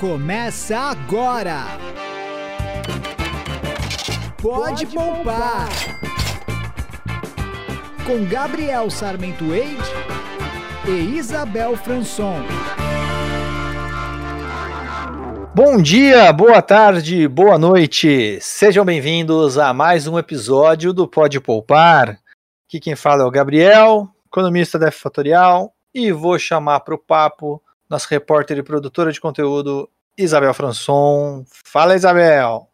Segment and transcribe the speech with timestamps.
[0.00, 1.64] Começa agora!
[4.40, 5.14] Pode, Pode poupar.
[5.24, 5.68] poupar!
[8.06, 9.82] Com Gabriel Sarmento Eide
[10.86, 12.44] e Isabel Franson.
[15.52, 18.38] Bom dia, boa tarde, boa noite.
[18.40, 22.20] Sejam bem-vindos a mais um episódio do Pode Poupar.
[22.68, 26.98] Aqui quem fala é o Gabriel, economista da F Fatorial, e vou chamar para o
[26.98, 31.44] papo nossa repórter e produtora de conteúdo, Isabel Franson.
[31.64, 32.68] Fala, Isabel!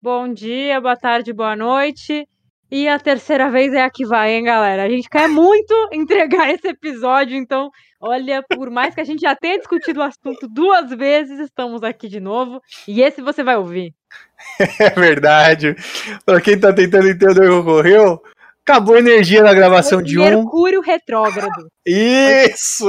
[0.00, 2.28] Bom dia, boa tarde, boa noite.
[2.70, 4.84] E a terceira vez é a que vai, hein, galera?
[4.84, 9.34] A gente quer muito entregar esse episódio, então, olha, por mais que a gente já
[9.34, 12.60] tenha discutido o assunto duas vezes, estamos aqui de novo.
[12.86, 13.94] E esse você vai ouvir.
[14.78, 15.74] É verdade.
[16.24, 18.22] Para quem tá tentando entender o que ocorreu,
[18.64, 20.24] acabou a energia na gravação de um.
[20.24, 21.68] Mercúrio retrógrado.
[21.84, 22.86] Isso!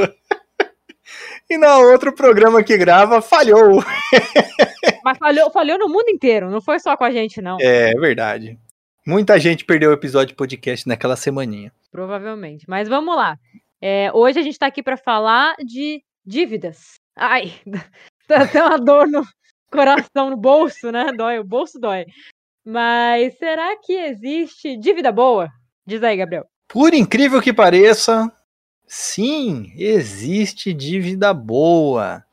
[1.49, 3.81] E na outro programa que grava, falhou.
[5.03, 7.57] Mas falhou, falhou no mundo inteiro, não foi só com a gente, não.
[7.61, 8.59] É, é verdade.
[9.05, 11.71] Muita gente perdeu o episódio de podcast naquela semaninha.
[11.89, 12.65] Provavelmente.
[12.67, 13.39] Mas vamos lá.
[13.81, 16.95] É, hoje a gente tá aqui para falar de dívidas.
[17.15, 17.53] Ai,
[18.27, 19.23] tá até uma dor no
[19.71, 21.13] coração, no bolso, né?
[21.15, 22.05] Dói, o bolso dói.
[22.65, 25.49] Mas será que existe dívida boa?
[25.85, 26.45] Diz aí, Gabriel.
[26.67, 28.29] Por incrível que pareça,
[28.87, 32.23] Sim, existe dívida boa.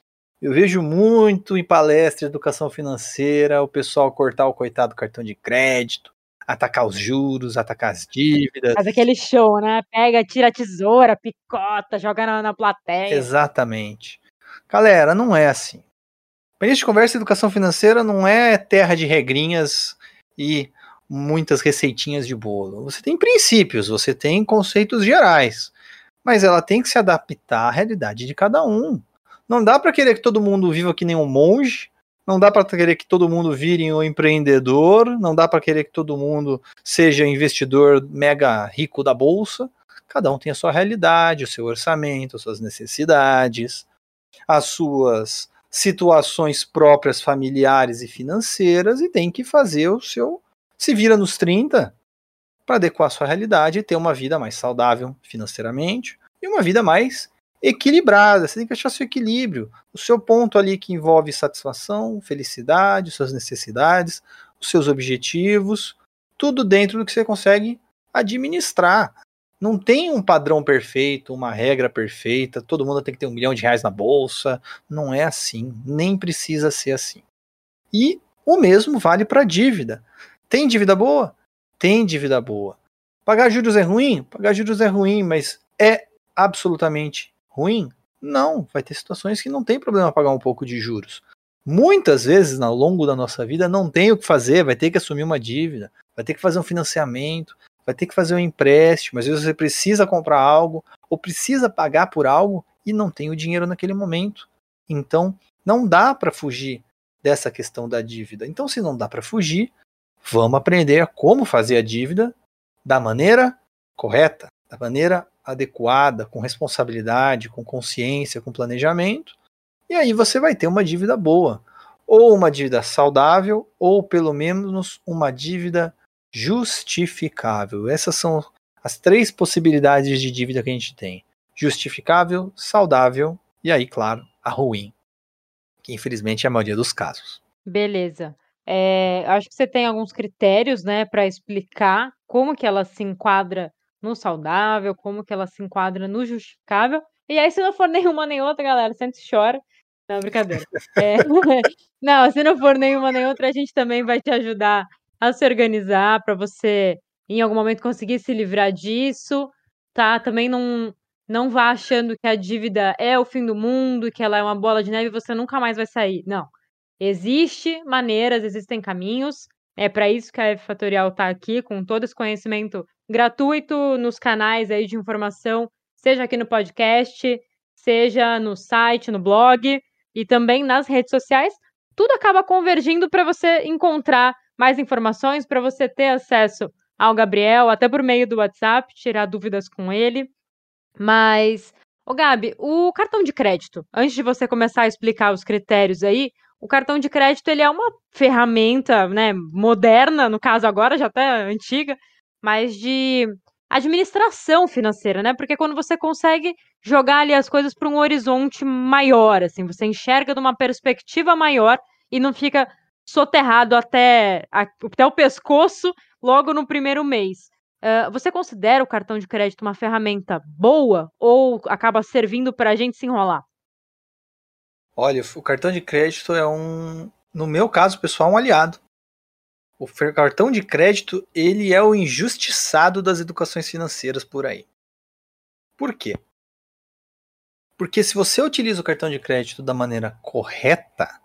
[0.40, 5.34] Eu vejo muito em palestra de educação financeira o pessoal cortar o coitado cartão de
[5.34, 6.12] crédito,
[6.46, 8.74] atacar os juros, atacar as dívidas.
[8.74, 9.82] Faz aquele show, né?
[9.90, 13.14] Pega, tira a tesoura, picota, joga na, na plateia.
[13.14, 14.20] Exatamente.
[14.68, 15.82] Galera, não é assim.
[16.56, 19.96] Para de conversa, educação financeira não é terra de regrinhas
[20.38, 20.70] e
[21.08, 22.84] muitas receitinhas de bolo.
[22.84, 25.72] Você tem princípios, você tem conceitos gerais
[26.24, 29.00] mas ela tem que se adaptar à realidade de cada um.
[29.48, 31.90] Não dá para querer que todo mundo viva que nem um monge,
[32.26, 35.92] não dá para querer que todo mundo vire um empreendedor, não dá para querer que
[35.92, 39.70] todo mundo seja investidor mega rico da bolsa.
[40.08, 43.86] Cada um tem a sua realidade, o seu orçamento, as suas necessidades,
[44.48, 50.40] as suas situações próprias familiares e financeiras e tem que fazer o seu
[50.78, 51.94] se vira nos 30
[52.64, 56.82] para adequar a sua realidade e ter uma vida mais saudável financeiramente e uma vida
[56.82, 57.30] mais
[57.62, 58.46] equilibrada.
[58.46, 63.32] Você tem que achar seu equilíbrio, o seu ponto ali que envolve satisfação, felicidade, suas
[63.32, 64.22] necessidades,
[64.60, 65.96] os seus objetivos,
[66.36, 67.80] tudo dentro do que você consegue
[68.12, 69.14] administrar.
[69.60, 73.54] Não tem um padrão perfeito, uma regra perfeita, todo mundo tem que ter um milhão
[73.54, 74.60] de reais na bolsa.
[74.88, 77.22] Não é assim, nem precisa ser assim.
[77.92, 80.04] E o mesmo vale para dívida.
[80.48, 81.34] Tem dívida boa?
[81.84, 82.78] tem dívida boa.
[83.26, 84.22] Pagar juros é ruim?
[84.22, 87.90] Pagar juros é ruim, mas é absolutamente ruim?
[88.20, 91.22] Não, vai ter situações que não tem problema pagar um pouco de juros.
[91.64, 94.98] Muitas vezes, ao longo da nossa vida, não tem o que fazer, vai ter que
[94.98, 97.56] assumir uma dívida, vai ter que fazer um financiamento,
[97.86, 102.08] vai ter que fazer um empréstimo, às vezes você precisa comprar algo ou precisa pagar
[102.08, 104.48] por algo e não tem o dinheiro naquele momento.
[104.88, 106.82] Então, não dá para fugir
[107.22, 108.46] dessa questão da dívida.
[108.46, 109.72] Então, se não dá para fugir,
[110.30, 112.34] Vamos aprender como fazer a dívida
[112.84, 113.56] da maneira
[113.94, 119.34] correta, da maneira adequada, com responsabilidade, com consciência, com planejamento.
[119.88, 121.62] E aí você vai ter uma dívida boa,
[122.06, 125.94] ou uma dívida saudável, ou pelo menos uma dívida
[126.32, 127.88] justificável.
[127.88, 128.44] Essas são
[128.82, 131.24] as três possibilidades de dívida que a gente tem:
[131.54, 134.92] justificável, saudável e aí, claro, a ruim,
[135.82, 137.40] que infelizmente é a maioria dos casos.
[137.64, 138.34] Beleza.
[138.66, 143.72] É, acho que você tem alguns critérios, né, para explicar como que ela se enquadra
[144.04, 147.02] no saudável, como que ela se enquadra no justificável.
[147.28, 149.60] E aí, se não for nenhuma nem outra, galera, sempre chora.
[150.08, 150.64] Não, brincadeira.
[150.98, 151.16] É,
[152.02, 154.86] não, se não for nenhuma nem outra, a gente também vai te ajudar
[155.20, 156.98] a se organizar para você,
[157.28, 159.50] em algum momento, conseguir se livrar disso,
[159.94, 160.20] tá?
[160.20, 160.94] Também não,
[161.28, 164.54] não vá achando que a dívida é o fim do mundo, que ela é uma
[164.54, 166.22] bola de neve e você nunca mais vai sair.
[166.26, 166.46] Não.
[167.00, 169.48] Existe maneiras, existem caminhos.
[169.76, 174.18] É para isso que a F Fatorial está aqui, com todo esse conhecimento gratuito nos
[174.18, 177.40] canais aí de informação, seja aqui no podcast,
[177.74, 179.80] seja no site, no blog
[180.14, 181.52] e também nas redes sociais.
[181.96, 187.88] Tudo acaba convergindo para você encontrar mais informações, para você ter acesso ao Gabriel, até
[187.88, 190.28] por meio do WhatsApp, tirar dúvidas com ele.
[190.98, 191.72] Mas,
[192.06, 196.30] ô Gabi, o cartão de crédito, antes de você começar a explicar os critérios aí,
[196.64, 201.42] o cartão de crédito ele é uma ferramenta, né, moderna, no caso agora já até
[201.42, 201.94] antiga,
[202.42, 203.28] mas de
[203.68, 205.34] administração financeira, né?
[205.34, 210.32] Porque quando você consegue jogar ali as coisas para um horizonte maior, assim, você enxerga
[210.32, 211.78] de uma perspectiva maior
[212.10, 212.66] e não fica
[213.06, 217.50] soterrado até, até o pescoço logo no primeiro mês.
[217.82, 222.74] Uh, você considera o cartão de crédito uma ferramenta boa ou acaba servindo para a
[222.74, 223.42] gente se enrolar?
[224.96, 228.78] Olha, o cartão de crédito é um, no meu caso pessoal, um aliado.
[229.78, 234.66] O cartão de crédito ele é o injustiçado das educações financeiras por aí.
[235.76, 236.16] Por quê?
[237.76, 241.20] Porque se você utiliza o cartão de crédito da maneira correta,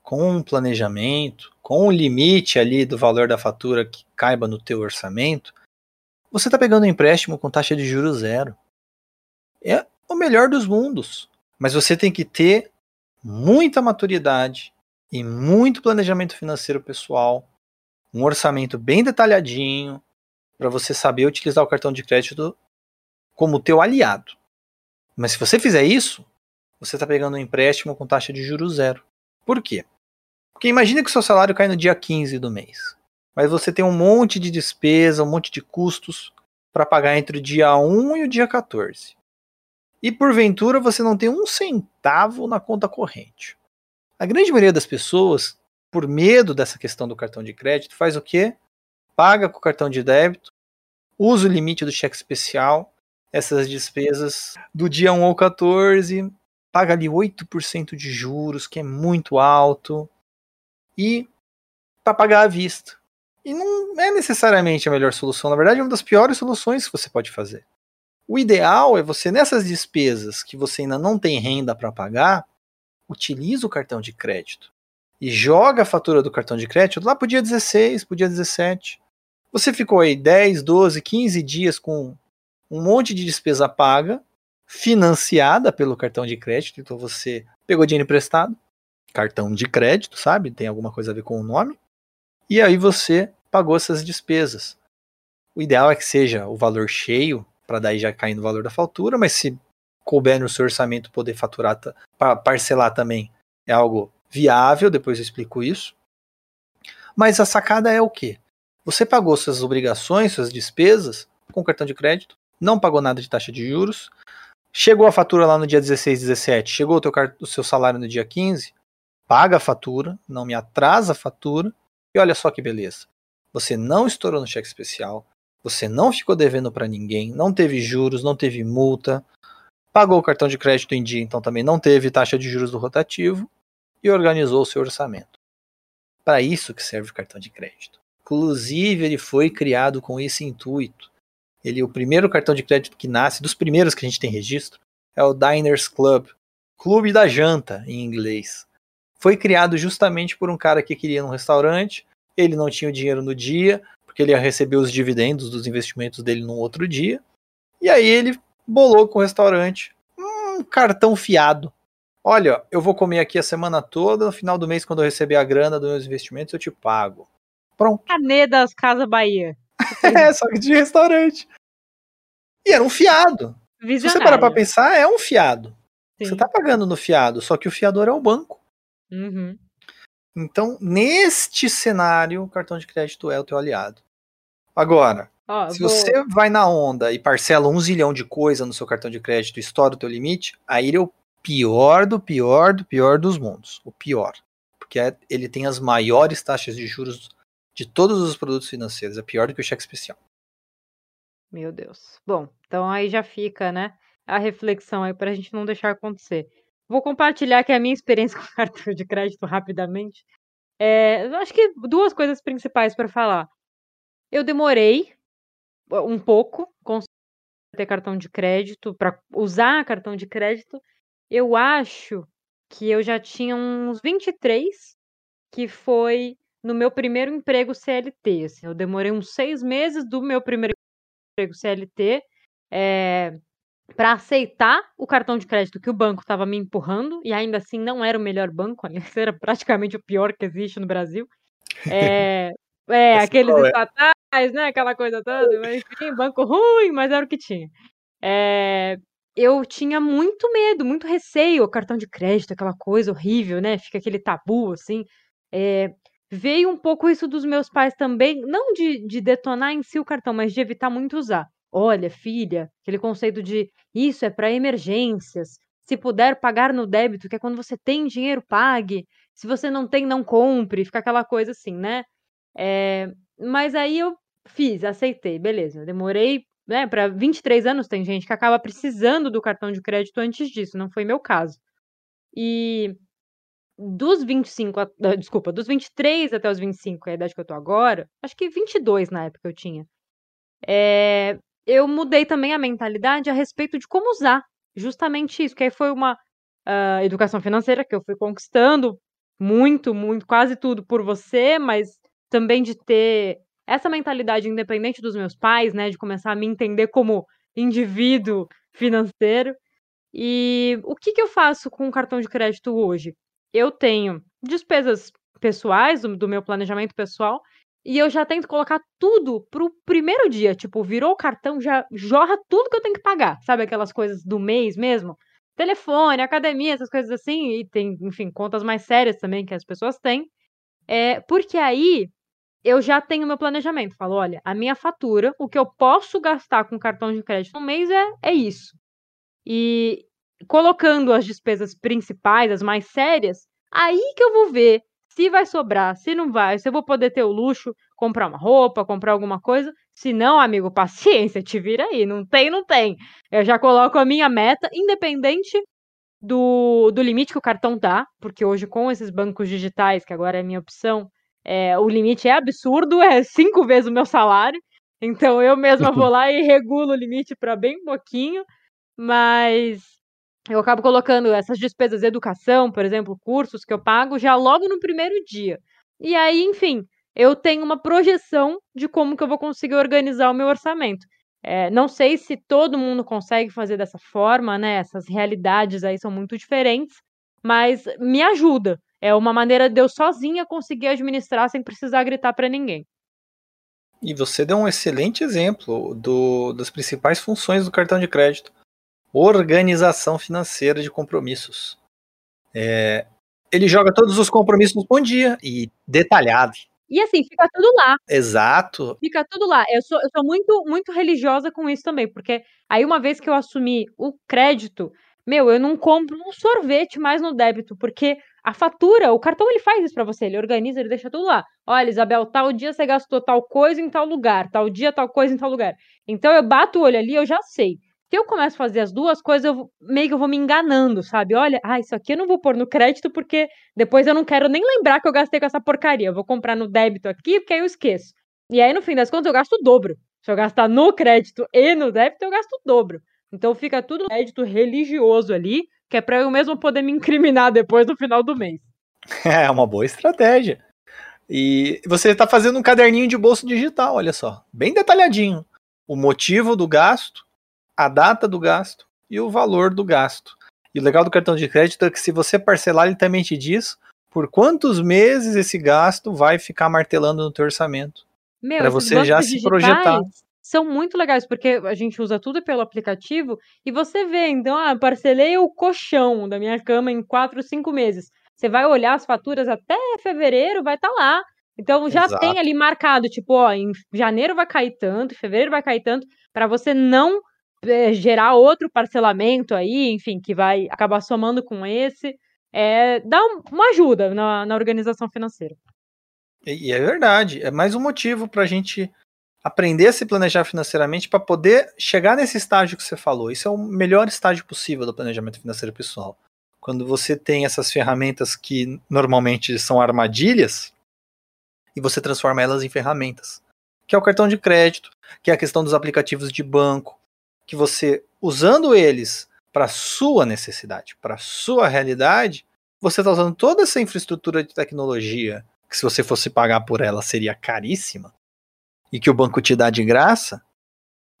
[0.00, 4.80] com um planejamento, com um limite ali do valor da fatura que caiba no teu
[4.80, 5.52] orçamento,
[6.30, 8.56] você está pegando um empréstimo com taxa de juros zero.
[9.62, 11.28] É o melhor dos mundos.
[11.58, 12.70] Mas você tem que ter
[13.22, 14.72] muita maturidade
[15.10, 17.48] e muito planejamento financeiro pessoal,
[18.12, 20.02] um orçamento bem detalhadinho,
[20.56, 22.56] para você saber utilizar o cartão de crédito
[23.34, 24.32] como teu aliado.
[25.16, 26.24] Mas se você fizer isso,
[26.80, 29.02] você está pegando um empréstimo com taxa de juros zero.
[29.46, 29.84] Por quê?
[30.52, 32.96] Porque imagine que o seu salário cai no dia 15 do mês.
[33.34, 36.32] Mas você tem um monte de despesa, um monte de custos
[36.72, 39.16] para pagar entre o dia 1 e o dia 14.
[40.02, 43.56] E porventura você não tem um centavo na conta corrente.
[44.18, 45.58] A grande maioria das pessoas,
[45.90, 48.54] por medo dessa questão do cartão de crédito, faz o quê?
[49.16, 50.52] Paga com o cartão de débito,
[51.18, 52.92] usa o limite do cheque especial,
[53.32, 56.32] essas despesas do dia 1 ao 14,
[56.70, 60.08] paga ali 8% de juros, que é muito alto
[60.96, 61.28] e
[62.04, 62.96] para pagar à vista.
[63.44, 66.92] E não é necessariamente a melhor solução, na verdade é uma das piores soluções que
[66.92, 67.64] você pode fazer.
[68.28, 72.44] O ideal é você nessas despesas que você ainda não tem renda para pagar,
[73.08, 74.70] utiliza o cartão de crédito
[75.18, 78.16] e joga a fatura do cartão de crédito lá para o dia 16, para o
[78.16, 79.00] dia 17.
[79.50, 82.14] Você ficou aí 10, 12, 15 dias com
[82.70, 84.22] um monte de despesa paga,
[84.66, 88.54] financiada pelo cartão de crédito, então você pegou dinheiro emprestado,
[89.14, 90.50] cartão de crédito, sabe?
[90.50, 91.78] Tem alguma coisa a ver com o nome.
[92.50, 94.76] E aí você pagou essas despesas.
[95.54, 98.70] O ideal é que seja o valor cheio, para daí já cair no valor da
[98.70, 99.56] fatura, mas se
[100.02, 101.78] couber no seu orçamento poder faturar,
[102.42, 103.30] parcelar também
[103.66, 105.94] é algo viável, depois eu explico isso.
[107.14, 108.38] Mas a sacada é o quê?
[108.86, 113.52] Você pagou suas obrigações, suas despesas com cartão de crédito, não pagou nada de taxa
[113.52, 114.10] de juros,
[114.72, 118.08] chegou a fatura lá no dia 16, 17, chegou o, teu, o seu salário no
[118.08, 118.72] dia 15,
[119.26, 121.70] paga a fatura, não me atrasa a fatura,
[122.14, 123.06] e olha só que beleza.
[123.52, 125.26] Você não estourou no cheque especial,
[125.68, 129.24] você não ficou devendo para ninguém, não teve juros, não teve multa,
[129.92, 132.78] pagou o cartão de crédito em dia, então também não teve taxa de juros do
[132.78, 133.50] rotativo
[134.02, 135.38] e organizou o seu orçamento.
[136.24, 137.98] Para isso que serve o cartão de crédito.
[138.22, 141.10] Inclusive, ele foi criado com esse intuito.
[141.64, 144.78] Ele, o primeiro cartão de crédito que nasce, dos primeiros que a gente tem registro,
[145.16, 146.28] é o Diners Club,
[146.76, 148.68] Clube da Janta em inglês
[149.18, 152.06] foi criado justamente por um cara que queria um restaurante,
[152.36, 153.82] ele não tinha o dinheiro no dia,
[154.18, 157.22] porque ele ia receber os dividendos dos investimentos dele no outro dia,
[157.80, 158.36] e aí ele
[158.66, 161.72] bolou com o restaurante um cartão fiado.
[162.24, 165.36] Olha, eu vou comer aqui a semana toda, no final do mês, quando eu receber
[165.36, 167.28] a grana dos meus investimentos, eu te pago.
[167.76, 168.02] Pronto.
[168.08, 169.56] Canê das Casas Bahia.
[170.02, 171.48] é, só que de restaurante.
[172.66, 173.54] E era um fiado.
[173.80, 174.00] Visionário.
[174.00, 175.76] Se você parar pra pensar, é um fiado.
[176.20, 176.30] Sim.
[176.30, 178.60] Você tá pagando no fiado, só que o fiador é o banco.
[179.12, 179.56] Uhum.
[180.36, 184.02] Então, neste cenário, o cartão de crédito é o teu aliado.
[184.78, 185.88] Agora, oh, se vou...
[185.88, 189.56] você vai na onda e parcela um zilhão de coisa no seu cartão de crédito
[189.56, 193.38] e estoura o teu limite, aí ele é o pior do pior do pior dos
[193.38, 193.80] mundos.
[193.84, 194.34] O pior.
[194.78, 197.28] Porque é, ele tem as maiores taxas de juros
[197.74, 199.18] de todos os produtos financeiros.
[199.18, 200.16] É pior do que o cheque especial.
[201.50, 202.20] Meu Deus.
[202.24, 203.98] Bom, então aí já fica, né?
[204.24, 206.46] A reflexão aí para a gente não deixar acontecer.
[206.88, 210.24] Vou compartilhar aqui a minha experiência com cartão de crédito rapidamente.
[210.78, 213.48] É, acho que duas coisas principais para falar.
[214.30, 215.12] Eu demorei
[215.90, 216.68] um pouco
[217.76, 220.80] ter cartão de crédito, para usar cartão de crédito.
[221.30, 222.26] Eu acho
[222.68, 224.96] que eu já tinha uns 23,
[225.52, 228.44] que foi no meu primeiro emprego CLT.
[228.44, 230.74] Assim, eu demorei uns seis meses do meu primeiro
[231.32, 232.22] emprego CLT.
[232.70, 233.38] É,
[233.96, 237.78] para aceitar o cartão de crédito que o banco estava me empurrando, e ainda assim
[237.78, 241.26] não era o melhor banco, era praticamente o pior que existe no Brasil.
[241.90, 242.50] É,
[242.88, 244.12] é aqueles estatais,
[244.52, 244.66] né?
[244.66, 247.68] Aquela coisa toda, mas enfim, banco ruim, mas era o que tinha.
[248.22, 248.98] É,
[249.36, 253.78] eu tinha muito medo, muito receio, cartão de crédito, aquela coisa horrível, né?
[253.78, 255.04] Fica aquele tabu, assim.
[255.52, 255.90] É,
[256.30, 260.04] veio um pouco isso dos meus pais também, não de, de detonar em si o
[260.04, 261.46] cartão, mas de evitar muito usar.
[261.72, 265.58] olha, filha, aquele conceito de isso é para emergências.
[265.86, 269.06] Se puder pagar no débito, que é quando você tem dinheiro, pague.
[269.34, 270.84] Se você não tem, não compre.
[270.84, 272.04] Fica aquela coisa assim, né?
[272.56, 273.08] É,
[273.40, 274.16] mas aí eu
[274.46, 275.84] fiz, aceitei, beleza.
[275.84, 277.88] Demorei, né, para 23 anos.
[277.88, 281.58] Tem gente que acaba precisando do cartão de crédito antes disso, não foi meu caso.
[282.36, 282.94] E
[283.78, 287.40] dos 25, a, ah, desculpa, dos 23 até os 25, que é a idade que
[287.40, 289.86] eu tô agora, acho que 22 na época eu tinha.
[290.66, 294.42] É, eu mudei também a mentalidade a respeito de como usar
[294.74, 298.98] justamente isso, que aí foi uma uh, educação financeira que eu fui conquistando
[299.38, 301.98] muito, muito, quase tudo por você, mas
[302.30, 306.88] também de ter essa mentalidade independente dos meus pais, né, de começar a me entender
[306.88, 309.54] como indivíduo financeiro.
[310.12, 313.14] E o que, que eu faço com o cartão de crédito hoje?
[313.52, 317.40] Eu tenho despesas pessoais do, do meu planejamento pessoal
[317.84, 320.54] e eu já tento colocar tudo pro primeiro dia.
[320.54, 323.38] Tipo, virou o cartão, já jorra tudo que eu tenho que pagar.
[323.42, 325.16] Sabe aquelas coisas do mês mesmo?
[325.56, 327.52] Telefone, academia, essas coisas assim.
[327.52, 330.26] E tem, enfim, contas mais sérias também que as pessoas têm.
[330.86, 332.08] É, porque aí
[332.64, 333.96] eu já tenho meu planejamento.
[333.96, 337.64] Falo, olha, a minha fatura, o que eu posso gastar com cartão de crédito no
[337.64, 338.76] mês é, é isso.
[339.46, 340.04] E
[340.48, 345.96] colocando as despesas principais, as mais sérias, aí que eu vou ver se vai sobrar,
[345.96, 349.40] se não vai, se eu vou poder ter o luxo, comprar uma roupa, comprar alguma
[349.40, 349.72] coisa.
[349.94, 352.06] Se não, amigo, paciência, te vira aí.
[352.06, 352.96] Não tem, não tem.
[353.30, 355.60] Eu já coloco a minha meta, independente
[356.20, 360.38] do, do limite que o cartão dá, porque hoje com esses bancos digitais, que agora
[360.38, 361.08] é a minha opção,
[361.50, 364.60] é, o limite é absurdo, é cinco vezes o meu salário.
[365.00, 368.44] Então eu mesma vou lá e regulo o limite para bem pouquinho,
[368.94, 369.82] mas
[370.50, 374.68] eu acabo colocando essas despesas de educação, por exemplo, cursos que eu pago já logo
[374.68, 375.58] no primeiro dia.
[375.98, 376.84] E aí, enfim,
[377.16, 381.06] eu tenho uma projeção de como que eu vou conseguir organizar o meu orçamento.
[381.42, 384.74] É, não sei se todo mundo consegue fazer dessa forma, né?
[384.74, 386.96] Essas realidades aí são muito diferentes,
[387.42, 388.78] mas me ajuda.
[389.00, 392.86] É uma maneira de eu sozinha conseguir administrar sem precisar gritar para ninguém.
[394.02, 398.52] E você deu um excelente exemplo do, das principais funções do cartão de crédito
[399.12, 401.78] organização financeira de compromissos.
[402.54, 403.06] É,
[403.50, 406.52] ele joga todos os compromissos no bom dia e detalhado.
[406.88, 407.96] E assim, fica tudo lá.
[408.08, 408.96] Exato.
[409.00, 409.64] Fica tudo lá.
[409.68, 413.28] Eu sou, eu sou muito, muito religiosa com isso também, porque aí uma vez que
[413.28, 414.90] eu assumi o crédito,
[415.26, 418.16] meu, eu não compro um sorvete mais no débito, porque
[418.48, 421.44] a fatura, o cartão ele faz isso para você, ele organiza, ele deixa tudo lá.
[421.66, 425.34] Olha, Isabel, tal dia você gastou tal coisa em tal lugar, tal dia tal coisa
[425.34, 425.74] em tal lugar.
[426.06, 427.76] Então eu bato o olho ali, eu já sei.
[428.08, 431.02] Se eu começo a fazer as duas coisas, eu meio que eu vou me enganando,
[431.02, 431.34] sabe?
[431.34, 434.48] Olha, ah, isso aqui eu não vou pôr no crédito porque depois eu não quero
[434.48, 436.08] nem lembrar que eu gastei com essa porcaria.
[436.08, 438.14] Eu vou comprar no débito aqui porque aí eu esqueço.
[438.50, 439.94] E aí, no fim das contas, eu gasto o dobro.
[440.22, 442.98] Se eu gastar no crédito e no débito, eu gasto o dobro.
[443.30, 447.86] Então fica tudo crédito religioso ali, que é para eu mesmo poder me incriminar depois
[447.86, 448.60] no final do mês.
[449.24, 450.62] É uma boa estratégia.
[451.28, 455.44] E você está fazendo um caderninho de bolso digital, olha só, bem detalhadinho.
[455.86, 457.24] O motivo do gasto,
[457.76, 460.36] a data do gasto e o valor do gasto.
[460.74, 463.36] E o legal do cartão de crédito é que se você parcelar, ele também te
[463.36, 463.76] diz
[464.10, 468.06] por quantos meses esse gasto vai ficar martelando no teu orçamento.
[468.58, 470.00] Para você já se projetar.
[470.48, 473.36] São muito legais, porque a gente usa tudo pelo aplicativo
[473.66, 478.10] e você vê, então, ah, parcelei o colchão da minha cama em quatro, cinco meses.
[478.34, 481.22] Você vai olhar as faturas até fevereiro, vai estar tá lá.
[481.58, 482.20] Então já Exato.
[482.20, 486.06] tem ali marcado, tipo, ó, em janeiro vai cair tanto, em fevereiro vai cair tanto,
[486.32, 487.20] para você não
[487.62, 492.14] é, gerar outro parcelamento aí, enfim, que vai acabar somando com esse,
[492.54, 493.20] é, dá
[493.52, 495.54] uma ajuda na, na organização financeira.
[496.46, 498.90] E, e é verdade, é mais um motivo para a gente
[499.42, 503.30] aprender a se planejar financeiramente para poder chegar nesse estágio que você falou.
[503.30, 506.18] Isso é o melhor estágio possível do planejamento financeiro pessoal.
[506.60, 510.72] Quando você tem essas ferramentas que normalmente são armadilhas
[511.74, 513.40] e você transforma elas em ferramentas,
[513.86, 514.90] que é o cartão de crédito,
[515.22, 516.98] que é a questão dos aplicativos de banco,
[517.46, 522.44] que você, usando eles para sua necessidade, para sua realidade,
[522.80, 527.02] você está usando toda essa infraestrutura de tecnologia, que se você fosse pagar por ela
[527.02, 528.12] seria caríssima,
[528.92, 530.42] e que o banco te dá de graça,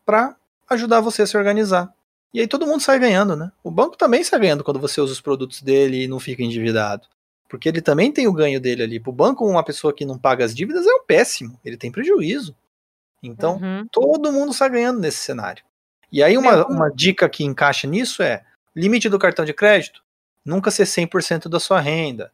[0.04, 0.36] para
[0.70, 1.92] ajudar você a se organizar.
[2.32, 3.50] E aí todo mundo sai ganhando, né?
[3.62, 7.06] O banco também sai ganhando quando você usa os produtos dele e não fica endividado.
[7.48, 9.00] Porque ele também tem o ganho dele ali.
[9.00, 11.58] Para o banco, uma pessoa que não paga as dívidas é um péssimo.
[11.64, 12.54] Ele tem prejuízo.
[13.22, 13.86] Então, uhum.
[13.90, 15.64] todo mundo sai ganhando nesse cenário.
[16.12, 18.44] E aí uma, uma dica que encaixa nisso é
[18.74, 20.02] limite do cartão de crédito,
[20.44, 22.32] nunca ser 100% da sua renda.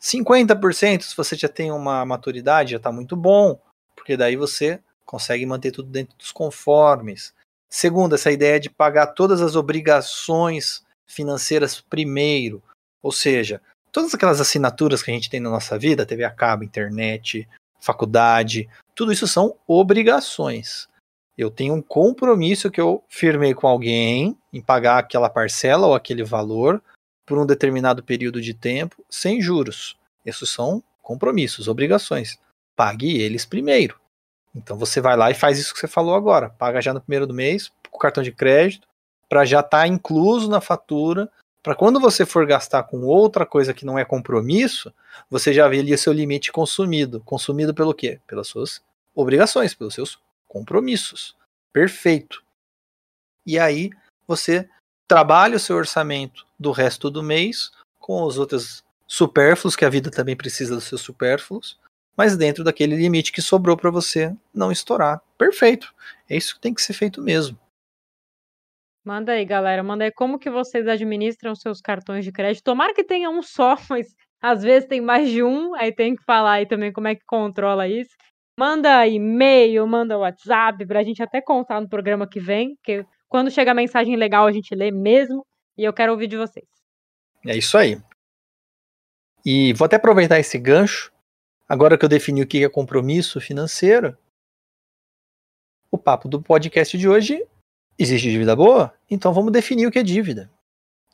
[0.00, 3.58] 50% se você já tem uma maturidade, já está muito bom,
[3.98, 7.34] porque daí você consegue manter tudo dentro dos conformes.
[7.68, 12.62] Segundo, essa ideia de pagar todas as obrigações financeiras primeiro,
[13.02, 13.60] ou seja,
[13.92, 17.48] todas aquelas assinaturas que a gente tem na nossa vida, TV a cabo, internet,
[17.80, 20.88] faculdade, tudo isso são obrigações.
[21.36, 26.24] Eu tenho um compromisso que eu firmei com alguém em pagar aquela parcela ou aquele
[26.24, 26.82] valor
[27.24, 29.96] por um determinado período de tempo sem juros.
[30.24, 32.38] Esses são compromissos, obrigações.
[32.78, 33.98] Pague eles primeiro.
[34.54, 36.50] Então você vai lá e faz isso que você falou agora.
[36.50, 38.86] Paga já no primeiro do mês, com cartão de crédito,
[39.28, 41.28] para já estar tá incluso na fatura,
[41.60, 44.94] para quando você for gastar com outra coisa que não é compromisso,
[45.28, 47.20] você já vê ali o seu limite consumido.
[47.24, 48.20] Consumido pelo quê?
[48.28, 48.80] Pelas suas
[49.12, 50.16] obrigações, pelos seus
[50.46, 51.36] compromissos.
[51.72, 52.44] Perfeito.
[53.44, 53.90] E aí
[54.24, 54.68] você
[55.08, 60.12] trabalha o seu orçamento do resto do mês com os outros supérfluos, que a vida
[60.12, 61.76] também precisa dos seus supérfluos,
[62.18, 65.22] mas dentro daquele limite que sobrou para você não estourar.
[65.38, 65.94] Perfeito.
[66.28, 67.56] É isso que tem que ser feito mesmo.
[69.04, 69.84] Manda aí, galera.
[69.84, 72.64] Manda aí como que vocês administram seus cartões de crédito.
[72.64, 76.24] Tomara que tenha um só, mas às vezes tem mais de um, aí tem que
[76.24, 78.10] falar aí também como é que controla isso.
[78.58, 83.72] Manda e-mail, manda WhatsApp pra gente até contar no programa que vem, que quando chega
[83.72, 85.46] mensagem legal a gente lê mesmo,
[85.76, 86.66] e eu quero ouvir de vocês.
[87.46, 87.96] É isso aí.
[89.46, 91.12] E vou até aproveitar esse gancho,
[91.68, 94.16] agora que eu defini o que é compromisso financeiro.
[95.90, 97.44] O papo do podcast de hoje
[97.98, 98.94] existe dívida boa?
[99.10, 100.50] Então vamos definir o que é dívida.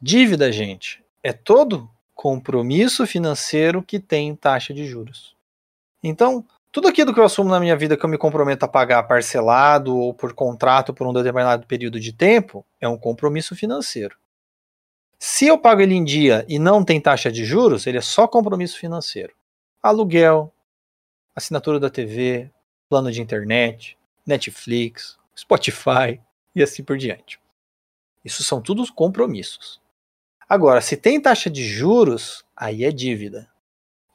[0.00, 5.34] Dívida, gente, é todo compromisso financeiro que tem taxa de juros.
[6.02, 9.02] Então, tudo aquilo que eu assumo na minha vida que eu me comprometo a pagar
[9.04, 14.16] parcelado ou por contrato por um determinado período de tempo é um compromisso financeiro.
[15.18, 18.26] Se eu pago ele em dia e não tem taxa de juros, ele é só
[18.28, 19.32] compromisso financeiro.
[19.84, 20.52] Aluguel,
[21.36, 22.50] assinatura da TV,
[22.88, 26.20] plano de internet, Netflix, Spotify
[26.54, 27.40] e assim por diante.
[28.24, 29.80] Isso são todos compromissos.
[30.48, 33.48] Agora, se tem taxa de juros, aí é dívida.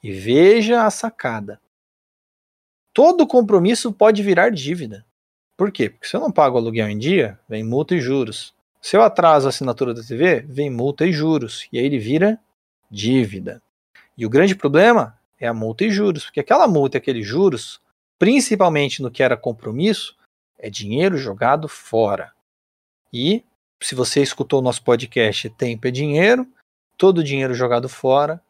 [0.02, 1.60] E veja a sacada
[2.92, 5.04] todo compromisso pode virar dívida.
[5.56, 5.90] Por quê?
[5.90, 8.54] Porque se eu não pago o aluguel em dia, vem multa e juros.
[8.80, 11.68] Se eu atraso a assinatura da TV, vem multa e juros.
[11.72, 12.38] E aí ele vira
[12.90, 13.62] dívida.
[14.16, 17.80] E o grande problema é a multa e juros, porque aquela multa e aqueles juros,
[18.18, 20.14] principalmente no que era compromisso,
[20.58, 22.32] é dinheiro jogado fora.
[23.10, 23.42] E
[23.82, 26.46] se você escutou o nosso podcast Tempo é Dinheiro,
[26.98, 28.40] todo dinheiro jogado fora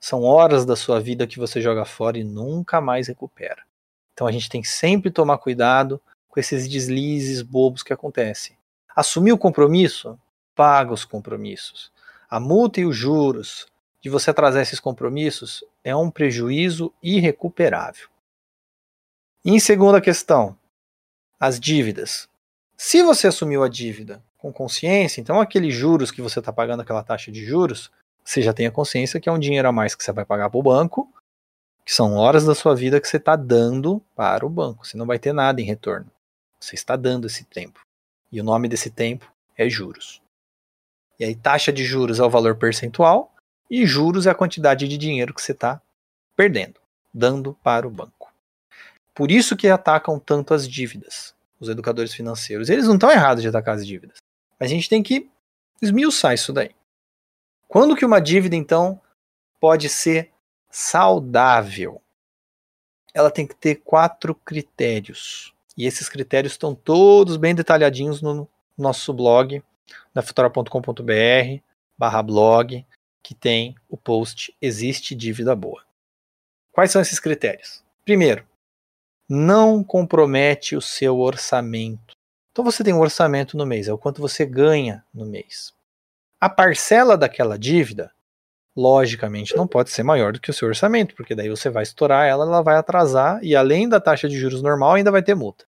[0.00, 3.62] são horas da sua vida que você joga fora e nunca mais recupera.
[4.14, 8.56] Então a gente tem que sempre tomar cuidado com esses deslizes bobos que acontecem.
[8.96, 10.18] Assumir o compromisso?
[10.54, 11.92] Paga os compromissos.
[12.30, 13.66] A multa e os juros
[14.00, 18.08] de você atrasar esses compromissos é um prejuízo irrecuperável.
[19.44, 20.56] Em segunda questão,
[21.38, 22.28] as dívidas.
[22.76, 27.02] Se você assumiu a dívida com consciência, então aqueles juros que você está pagando, aquela
[27.02, 27.90] taxa de juros,
[28.24, 30.58] você já tenha consciência que é um dinheiro a mais que você vai pagar para
[30.58, 31.12] o banco
[31.88, 34.86] que são horas da sua vida que você está dando para o banco.
[34.86, 36.10] Você não vai ter nada em retorno.
[36.60, 37.80] Você está dando esse tempo.
[38.30, 40.20] E o nome desse tempo é juros.
[41.18, 43.32] E aí, taxa de juros é o valor percentual
[43.70, 45.80] e juros é a quantidade de dinheiro que você está
[46.36, 46.80] perdendo,
[47.12, 48.32] dando para o banco.
[49.14, 52.68] Por isso que atacam tanto as dívidas, os educadores financeiros.
[52.68, 54.18] Eles não estão errados de atacar as dívidas.
[54.60, 55.28] A gente tem que
[55.82, 56.70] esmiuçar isso daí.
[57.66, 59.00] Quando que uma dívida, então,
[59.60, 60.30] pode ser
[60.70, 62.00] saudável,
[63.12, 65.52] ela tem que ter quatro critérios.
[65.76, 69.62] E esses critérios estão todos bem detalhadinhos no nosso blog,
[70.14, 71.62] na futura.com.br
[71.98, 72.86] barra blog,
[73.22, 75.82] que tem o post Existe Dívida Boa.
[76.72, 77.82] Quais são esses critérios?
[78.04, 78.46] Primeiro,
[79.28, 82.14] não compromete o seu orçamento.
[82.52, 85.72] Então você tem um orçamento no mês, é o quanto você ganha no mês.
[86.40, 88.12] A parcela daquela dívida
[88.76, 92.26] logicamente não pode ser maior do que o seu orçamento, porque daí você vai estourar
[92.26, 95.66] ela, ela vai atrasar e além da taxa de juros normal ainda vai ter multa.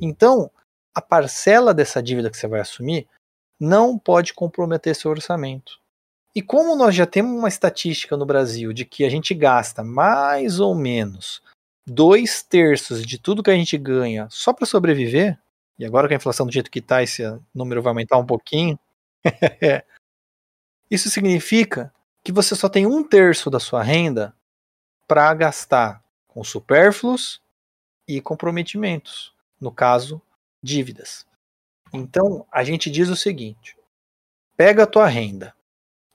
[0.00, 0.50] Então,
[0.94, 3.06] a parcela dessa dívida que você vai assumir
[3.60, 5.78] não pode comprometer seu orçamento.
[6.34, 10.58] E como nós já temos uma estatística no Brasil de que a gente gasta mais
[10.58, 11.40] ou menos
[11.86, 15.38] dois terços de tudo que a gente ganha só para sobreviver,
[15.78, 17.22] e agora com a inflação do jeito que está, esse
[17.54, 18.78] número vai aumentar um pouquinho.
[20.90, 21.92] Isso significa
[22.22, 24.34] que você só tem um terço da sua renda
[25.06, 27.40] para gastar com supérfluos
[28.08, 30.20] e comprometimentos, no caso,
[30.62, 31.26] dívidas.
[31.92, 33.76] Então, a gente diz o seguinte:
[34.56, 35.54] pega a tua renda,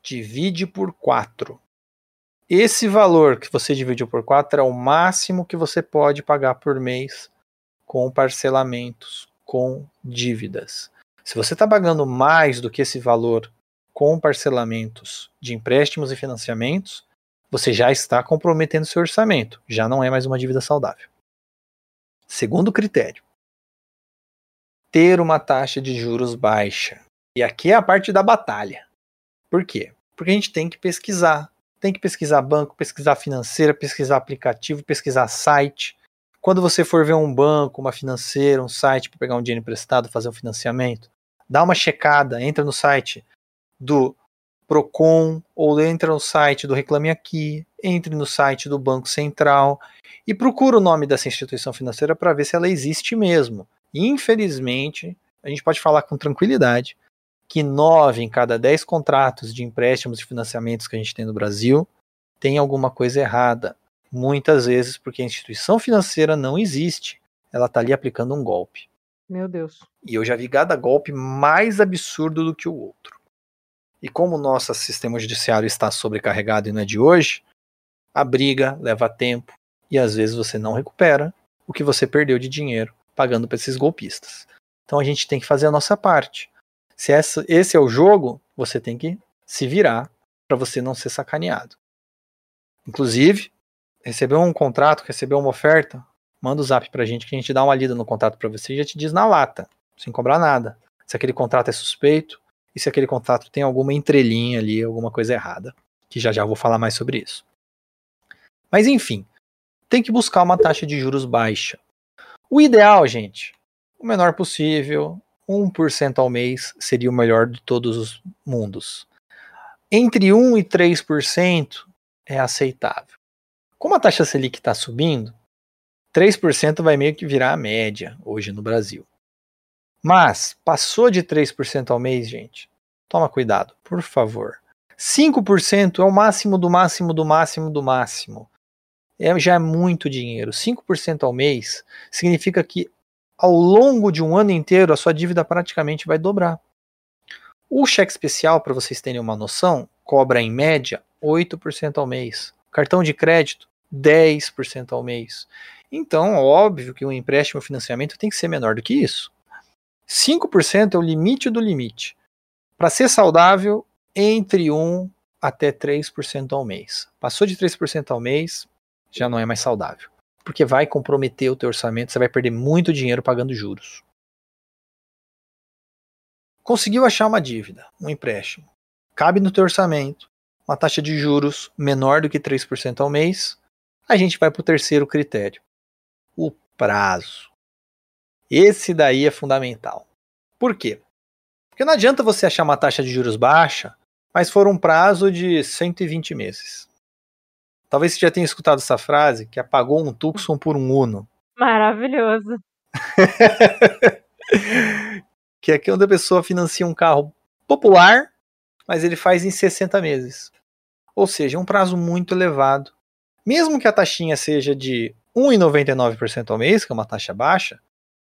[0.10, 1.60] divide por 4.
[2.50, 6.80] Esse valor que você dividiu por 4 é o máximo que você pode pagar por
[6.80, 7.30] mês
[7.86, 10.92] com parcelamentos, com dívidas.
[11.24, 13.52] Se você está pagando mais do que esse valor
[13.94, 17.06] com parcelamentos de empréstimos e financiamentos,
[17.52, 21.08] você já está comprometendo seu orçamento, já não é mais uma dívida saudável.
[22.28, 23.24] Segundo critério,
[24.92, 27.00] ter uma taxa de juros baixa.
[27.38, 28.88] E aqui é a parte da batalha.
[29.52, 29.94] Por quê?
[30.20, 31.50] Porque a gente tem que pesquisar.
[31.80, 35.96] Tem que pesquisar banco, pesquisar financeira, pesquisar aplicativo, pesquisar site.
[36.42, 40.10] Quando você for ver um banco, uma financeira, um site para pegar um dinheiro emprestado,
[40.10, 41.10] fazer um financiamento,
[41.50, 43.24] dá uma checada, entra no site
[43.80, 44.14] do
[44.68, 49.80] Procon ou entra no site do Reclame Aqui, entre no site do Banco Central
[50.28, 53.66] e procura o nome dessa instituição financeira para ver se ela existe mesmo.
[53.94, 56.98] Infelizmente, a gente pode falar com tranquilidade
[57.50, 61.34] que nove em cada dez contratos de empréstimos e financiamentos que a gente tem no
[61.34, 61.88] Brasil
[62.40, 63.76] tem alguma coisa errada.
[64.12, 67.20] Muitas vezes porque a instituição financeira não existe.
[67.52, 68.88] Ela está ali aplicando um golpe.
[69.28, 69.84] Meu Deus.
[70.06, 73.20] E eu já vi cada golpe mais absurdo do que o outro.
[74.02, 77.44] E como o nosso sistema judiciário está sobrecarregado e não é de hoje,
[78.14, 79.54] a briga leva tempo
[79.92, 81.34] e às vezes você não recupera
[81.68, 84.48] o que você perdeu de dinheiro pagando para esses golpistas.
[84.86, 86.50] Então a gente tem que fazer a nossa parte.
[87.00, 90.12] Se essa, esse é o jogo, você tem que se virar
[90.46, 91.78] para você não ser sacaneado.
[92.86, 93.54] Inclusive,
[94.04, 96.06] recebeu um contrato, recebeu uma oferta,
[96.42, 98.50] manda o um zap pra gente que a gente dá uma lida no contrato para
[98.50, 100.78] você e já te diz na lata, sem cobrar nada.
[101.08, 102.38] Se aquele contrato é suspeito
[102.76, 105.74] e se aquele contrato tem alguma entrelinha ali, alguma coisa errada,
[106.10, 107.46] que já já vou falar mais sobre isso.
[108.70, 109.26] Mas enfim,
[109.88, 111.80] tem que buscar uma taxa de juros baixa.
[112.50, 113.54] O ideal, gente,
[113.98, 115.18] o menor possível,
[115.50, 119.08] 1% ao mês seria o melhor de todos os mundos.
[119.92, 121.86] Entre 1 e 3%
[122.26, 123.18] é aceitável.
[123.80, 125.34] Como a taxa Selic está subindo,
[126.14, 129.06] 3% vai meio que virar a média hoje no Brasil.
[130.04, 132.70] Mas passou de 3% ao mês, gente.
[133.08, 134.60] Toma cuidado, por favor.
[134.98, 138.50] 5% é o máximo do máximo do máximo do máximo
[139.20, 140.52] é, já é muito dinheiro.
[140.52, 142.90] 5% ao mês significa que
[143.40, 146.60] ao longo de um ano inteiro a sua dívida praticamente vai dobrar.
[147.70, 152.54] O cheque especial, para vocês terem uma noção, cobra em média 8% ao mês.
[152.70, 155.48] Cartão de crédito, 10% ao mês.
[155.90, 159.32] Então, óbvio que um empréstimo financiamento tem que ser menor do que isso.
[160.08, 162.18] 5% é o limite do limite.
[162.78, 165.10] Para ser saudável, entre 1
[165.42, 167.08] até 3% ao mês.
[167.20, 168.68] Passou de 3% ao mês,
[169.12, 170.10] já não é mais saudável.
[170.50, 174.02] Porque vai comprometer o teu orçamento, você vai perder muito dinheiro pagando juros.
[176.64, 178.68] Conseguiu achar uma dívida, um empréstimo.
[179.16, 180.28] Cabe no teu orçamento,
[180.68, 183.60] uma taxa de juros menor do que 3% ao mês.
[184.08, 185.62] A gente vai para o terceiro critério,
[186.36, 187.52] o prazo.
[188.50, 190.08] Esse daí é fundamental.
[190.58, 191.00] Por quê?
[191.70, 193.96] Porque não adianta você achar uma taxa de juros baixa,
[194.34, 196.89] mas for um prazo de 120 meses.
[197.90, 201.28] Talvez você já tenha escutado essa frase, que apagou um Tucson por um Uno.
[201.58, 202.58] Maravilhoso.
[205.62, 207.34] que é quando a pessoa financia um carro
[207.68, 208.32] popular,
[208.88, 210.52] mas ele faz em 60 meses.
[211.16, 212.92] Ou seja, um prazo muito elevado.
[213.46, 217.80] Mesmo que a taxinha seja de 1,99% ao mês, que é uma taxa baixa,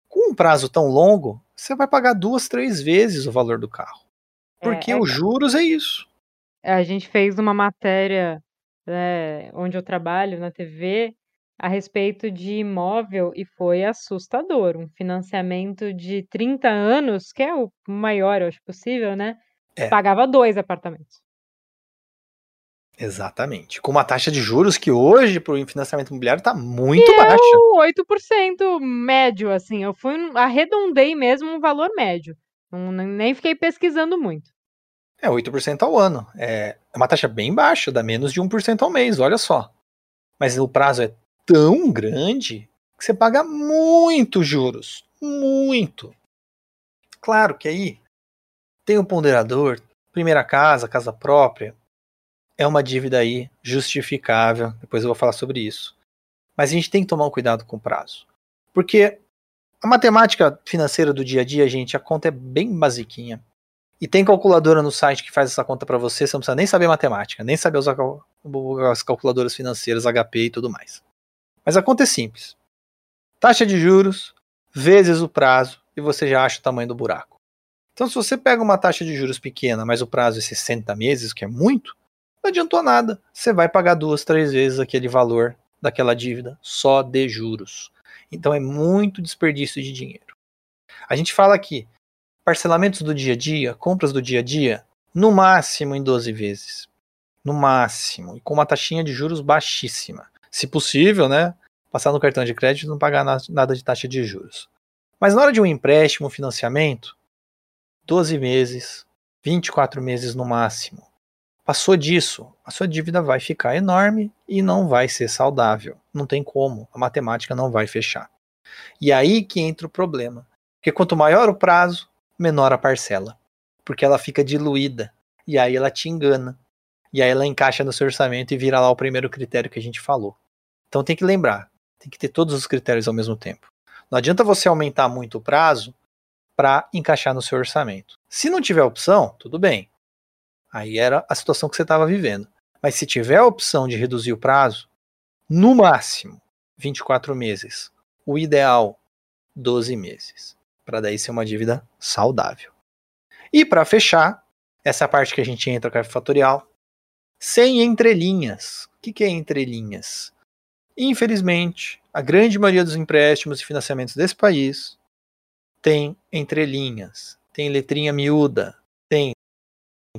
[0.08, 4.00] com um prazo tão longo, você vai pagar duas, três vezes o valor do carro.
[4.60, 4.98] Porque é, é...
[4.98, 6.08] os juros é isso.
[6.64, 8.42] A gente fez uma matéria
[8.88, 11.14] né, onde eu trabalho, na TV,
[11.58, 14.76] a respeito de imóvel e foi assustador.
[14.76, 19.36] Um financiamento de 30 anos, que é o maior, eu acho possível, né?
[19.76, 19.88] É.
[19.88, 21.20] Pagava dois apartamentos.
[23.00, 23.80] Exatamente.
[23.80, 27.36] Com uma taxa de juros que hoje, para o financiamento imobiliário, está muito e baixa.
[27.52, 29.84] Eu, 8% médio, assim.
[29.84, 32.36] Eu fui arredondei mesmo um valor médio.
[32.72, 34.50] Não, nem fiquei pesquisando muito.
[35.20, 36.26] É 8% ao ano.
[36.36, 39.72] É uma taxa bem baixa, dá menos de 1% ao mês, olha só.
[40.38, 41.12] Mas o prazo é
[41.44, 45.04] tão grande que você paga muito juros.
[45.20, 46.14] Muito.
[47.20, 47.98] Claro que aí
[48.84, 49.80] tem um ponderador,
[50.12, 51.74] primeira casa, casa própria.
[52.56, 54.72] É uma dívida aí justificável.
[54.80, 55.96] Depois eu vou falar sobre isso.
[56.56, 58.26] Mas a gente tem que tomar um cuidado com o prazo.
[58.72, 59.18] Porque
[59.82, 63.40] a matemática financeira do dia a dia, gente, a conta é bem basiquinha.
[64.00, 66.66] E tem calculadora no site que faz essa conta para você, você não precisa nem
[66.66, 67.96] saber matemática, nem saber usar
[68.90, 71.02] as calculadoras financeiras, HP e tudo mais.
[71.64, 72.56] Mas a conta é simples.
[73.40, 74.34] Taxa de juros
[74.72, 77.36] vezes o prazo e você já acha o tamanho do buraco.
[77.92, 81.32] Então, se você pega uma taxa de juros pequena, mas o prazo é 60 meses,
[81.32, 81.96] que é muito,
[82.42, 83.20] não adiantou nada.
[83.32, 87.90] Você vai pagar duas, três vezes aquele valor daquela dívida só de juros.
[88.30, 90.36] Então é muito desperdício de dinheiro.
[91.08, 91.88] A gente fala aqui,
[92.48, 94.82] parcelamentos do dia a dia, compras do dia a dia,
[95.14, 96.88] no máximo em 12 vezes.
[97.44, 98.38] No máximo.
[98.38, 100.26] E com uma taxinha de juros baixíssima.
[100.50, 101.52] Se possível, né?
[101.92, 104.66] Passar no cartão de crédito e não pagar nada de taxa de juros.
[105.20, 107.14] Mas na hora de um empréstimo, financiamento,
[108.06, 109.04] 12 meses,
[109.44, 111.06] 24 meses no máximo.
[111.66, 115.98] Passou disso, a sua dívida vai ficar enorme e não vai ser saudável.
[116.14, 118.30] Não tem como, a matemática não vai fechar.
[118.98, 120.46] E aí que entra o problema.
[120.78, 122.07] Porque quanto maior o prazo,
[122.38, 123.38] menor a parcela.
[123.84, 125.12] Porque ela fica diluída.
[125.46, 126.58] E aí ela te engana.
[127.12, 129.82] E aí ela encaixa no seu orçamento e vira lá o primeiro critério que a
[129.82, 130.36] gente falou.
[130.88, 133.70] Então tem que lembrar, tem que ter todos os critérios ao mesmo tempo.
[134.10, 135.94] Não adianta você aumentar muito o prazo
[136.56, 138.18] para encaixar no seu orçamento.
[138.28, 139.88] Se não tiver opção, tudo bem.
[140.72, 142.48] Aí era a situação que você estava vivendo.
[142.82, 144.88] Mas se tiver a opção de reduzir o prazo,
[145.48, 146.40] no máximo
[146.76, 147.90] 24 meses.
[148.24, 148.98] O ideal,
[149.54, 150.56] 12 meses.
[150.88, 152.72] Para daí ser uma dívida saudável.
[153.52, 154.42] E para fechar,
[154.82, 156.66] essa parte que a gente entra com a fatorial,
[157.38, 158.88] sem entrelinhas.
[158.96, 160.32] O que, que é entrelinhas?
[160.96, 164.96] Infelizmente, a grande maioria dos empréstimos e financiamentos desse país
[165.82, 168.74] tem entrelinhas, tem letrinha miúda,
[169.10, 169.32] tem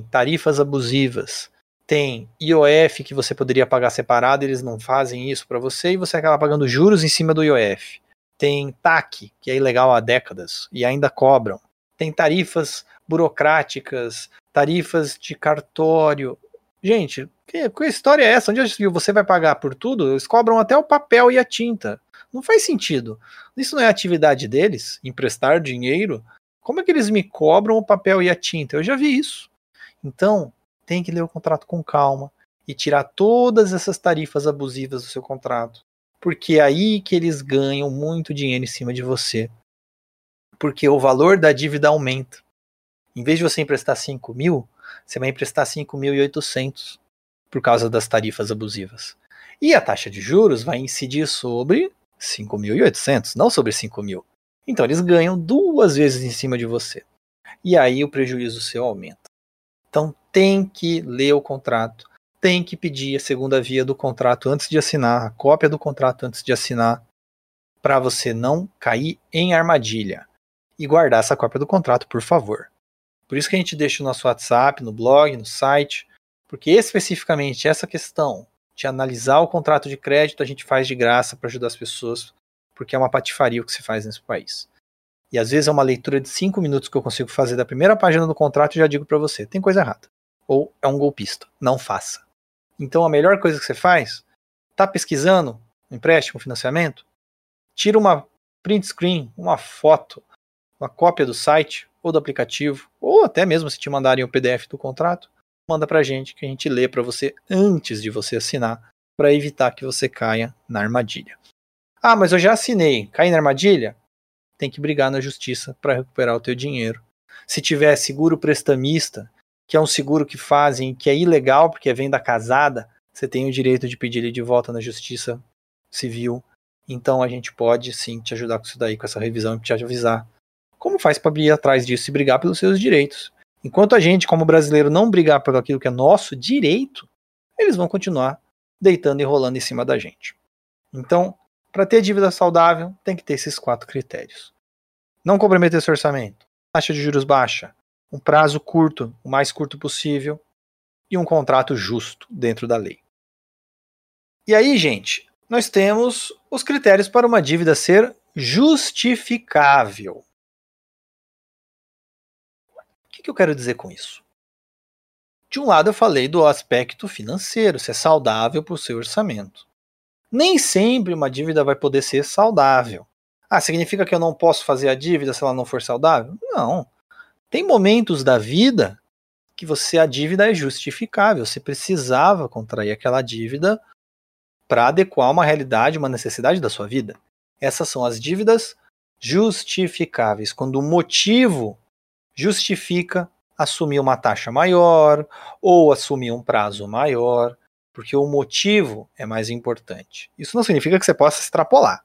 [0.08, 1.50] tarifas abusivas,
[1.84, 6.16] tem IOF que você poderia pagar separado, eles não fazem isso para você e você
[6.16, 8.00] acaba pagando juros em cima do IOF.
[8.40, 11.60] Tem TAC, que é ilegal há décadas e ainda cobram.
[11.94, 16.38] Tem tarifas burocráticas, tarifas de cartório.
[16.82, 18.52] Gente, que, que história é essa?
[18.52, 18.90] Onde já viu?
[18.92, 20.10] Você vai pagar por tudo?
[20.10, 22.00] Eles cobram até o papel e a tinta.
[22.32, 23.18] Não faz sentido.
[23.56, 26.24] Isso não é atividade deles, emprestar dinheiro.
[26.60, 28.76] Como é que eles me cobram o papel e a tinta?
[28.76, 29.50] Eu já vi isso.
[30.02, 30.52] Então,
[30.86, 32.30] tem que ler o contrato com calma
[32.66, 35.84] e tirar todas essas tarifas abusivas do seu contrato.
[36.20, 39.50] Porque é aí que eles ganham muito dinheiro em cima de você.
[40.58, 42.38] Porque o valor da dívida aumenta.
[43.16, 44.68] Em vez de você emprestar 5 mil,
[45.06, 46.98] você vai emprestar 5.800
[47.50, 49.16] por causa das tarifas abusivas.
[49.60, 54.24] E a taxa de juros vai incidir sobre 5.800, não sobre 5 mil.
[54.66, 57.02] Então eles ganham duas vezes em cima de você.
[57.64, 59.30] E aí o prejuízo seu aumenta.
[59.88, 62.08] Então tem que ler o contrato,
[62.40, 66.24] tem que pedir a segunda via do contrato antes de assinar, a cópia do contrato
[66.24, 67.04] antes de assinar,
[67.82, 70.26] para você não cair em armadilha.
[70.78, 72.70] E guardar essa cópia do contrato, por favor.
[73.28, 76.08] Por isso que a gente deixa o nosso WhatsApp, no blog, no site,
[76.48, 81.36] porque especificamente essa questão de analisar o contrato de crédito a gente faz de graça
[81.36, 82.32] para ajudar as pessoas,
[82.74, 84.66] porque é uma patifaria o que se faz nesse país.
[85.30, 87.94] E às vezes é uma leitura de cinco minutos que eu consigo fazer da primeira
[87.94, 90.08] página do contrato e já digo para você, tem coisa errada.
[90.48, 92.29] Ou é um golpista, não faça.
[92.80, 94.24] Então a melhor coisa que você faz,
[94.74, 97.04] tá pesquisando empréstimo, financiamento,
[97.74, 98.26] tira uma
[98.62, 100.22] print screen, uma foto,
[100.80, 104.66] uma cópia do site ou do aplicativo, ou até mesmo se te mandarem o PDF
[104.66, 105.30] do contrato,
[105.68, 109.70] manda pra gente que a gente lê para você antes de você assinar, para evitar
[109.72, 111.38] que você caia na armadilha.
[112.02, 113.94] Ah, mas eu já assinei, caí na armadilha?
[114.56, 117.02] Tem que brigar na justiça para recuperar o teu dinheiro.
[117.46, 119.30] Se tiver seguro prestamista,
[119.70, 123.48] que é um seguro que fazem, que é ilegal porque vem da casada, você tem
[123.48, 125.40] o direito de pedir ele de volta na justiça
[125.88, 126.42] civil.
[126.88, 129.72] Então a gente pode sim te ajudar com isso daí, com essa revisão e te
[129.72, 130.26] avisar
[130.76, 133.32] como faz para ir atrás disso e brigar pelos seus direitos.
[133.62, 137.08] Enquanto a gente, como brasileiro, não brigar por aquilo que é nosso direito,
[137.56, 138.40] eles vão continuar
[138.80, 140.34] deitando e rolando em cima da gente.
[140.92, 141.32] Então,
[141.70, 144.52] para ter dívida saudável, tem que ter esses quatro critérios.
[145.24, 147.72] Não comprometer seu orçamento, taxa de juros baixa,
[148.10, 150.40] um prazo curto, o mais curto possível,
[151.10, 153.00] e um contrato justo dentro da lei.
[154.46, 160.24] E aí, gente, nós temos os critérios para uma dívida ser justificável.
[163.20, 164.22] que, que eu quero dizer com isso?
[165.50, 169.66] De um lado, eu falei do aspecto financeiro, se é saudável para o seu orçamento.
[170.30, 173.06] Nem sempre uma dívida vai poder ser saudável.
[173.48, 176.38] Ah, significa que eu não posso fazer a dívida se ela não for saudável?
[176.40, 176.86] Não.
[177.50, 178.98] Tem momentos da vida
[179.56, 181.44] que você a dívida é justificável.
[181.44, 183.80] Você precisava contrair aquela dívida
[184.68, 187.16] para adequar uma realidade, uma necessidade da sua vida.
[187.60, 188.76] Essas são as dívidas
[189.18, 191.76] justificáveis, quando o motivo
[192.34, 195.26] justifica assumir uma taxa maior
[195.60, 197.54] ou assumir um prazo maior,
[197.92, 200.30] porque o motivo é mais importante.
[200.38, 202.02] Isso não significa que você possa extrapolar,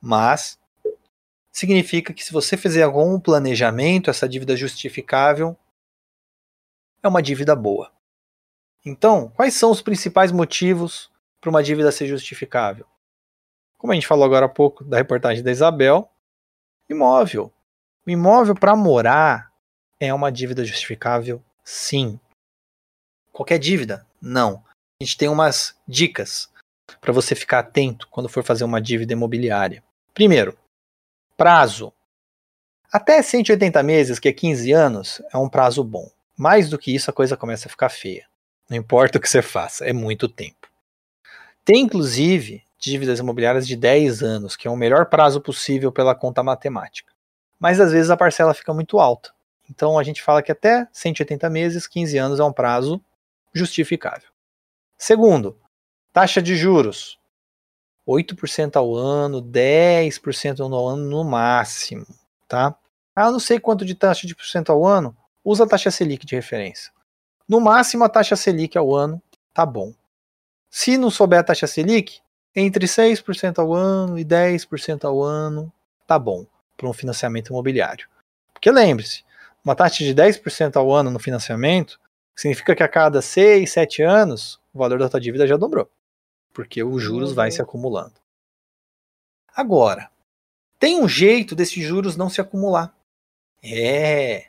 [0.00, 0.58] mas
[1.54, 5.56] significa que se você fizer algum planejamento, essa dívida justificável
[7.00, 7.92] é uma dívida boa.
[8.84, 12.86] Então, quais são os principais motivos para uma dívida ser justificável?
[13.78, 16.10] Como a gente falou agora há pouco da reportagem da Isabel,
[16.90, 17.52] imóvel.
[18.04, 19.52] O imóvel para morar
[20.00, 21.42] é uma dívida justificável?
[21.62, 22.18] Sim.
[23.32, 24.06] Qualquer dívida?
[24.20, 24.64] Não.
[25.00, 26.50] A gente tem umas dicas
[27.00, 29.82] para você ficar atento quando for fazer uma dívida imobiliária.
[30.12, 30.56] Primeiro,
[31.36, 31.92] prazo.
[32.92, 36.08] Até 180 meses, que é 15 anos, é um prazo bom.
[36.36, 38.26] Mais do que isso, a coisa começa a ficar feia.
[38.68, 40.68] Não importa o que você faça, é muito tempo.
[41.64, 46.42] Tem inclusive dívidas imobiliárias de 10 anos, que é o melhor prazo possível pela conta
[46.42, 47.12] matemática.
[47.58, 49.32] Mas às vezes a parcela fica muito alta.
[49.70, 53.00] Então a gente fala que até 180 meses, 15 anos é um prazo
[53.54, 54.28] justificável.
[54.98, 55.58] Segundo,
[56.12, 57.18] taxa de juros.
[58.06, 62.06] 8% ao ano, 10% ao ano no máximo,
[62.46, 62.74] tá?
[63.16, 66.34] Ah, não sei quanto de taxa de porcento ao ano, usa a taxa Selic de
[66.34, 66.92] referência.
[67.48, 69.94] No máximo a taxa Selic ao ano, tá bom.
[70.68, 72.20] Se não souber a taxa Selic,
[72.54, 75.72] entre 6% ao ano e 10% ao ano,
[76.06, 78.08] tá bom para um financiamento imobiliário.
[78.52, 79.24] Porque lembre-se,
[79.64, 82.00] uma taxa de 10% ao ano no financiamento
[82.34, 85.88] significa que a cada 6, 7 anos o valor da tua dívida já dobrou,
[86.54, 87.34] porque os juros uhum.
[87.34, 88.14] vai se acumulando.
[89.54, 90.10] Agora,
[90.78, 92.96] tem um jeito desses juros não se acumular.
[93.62, 94.46] É,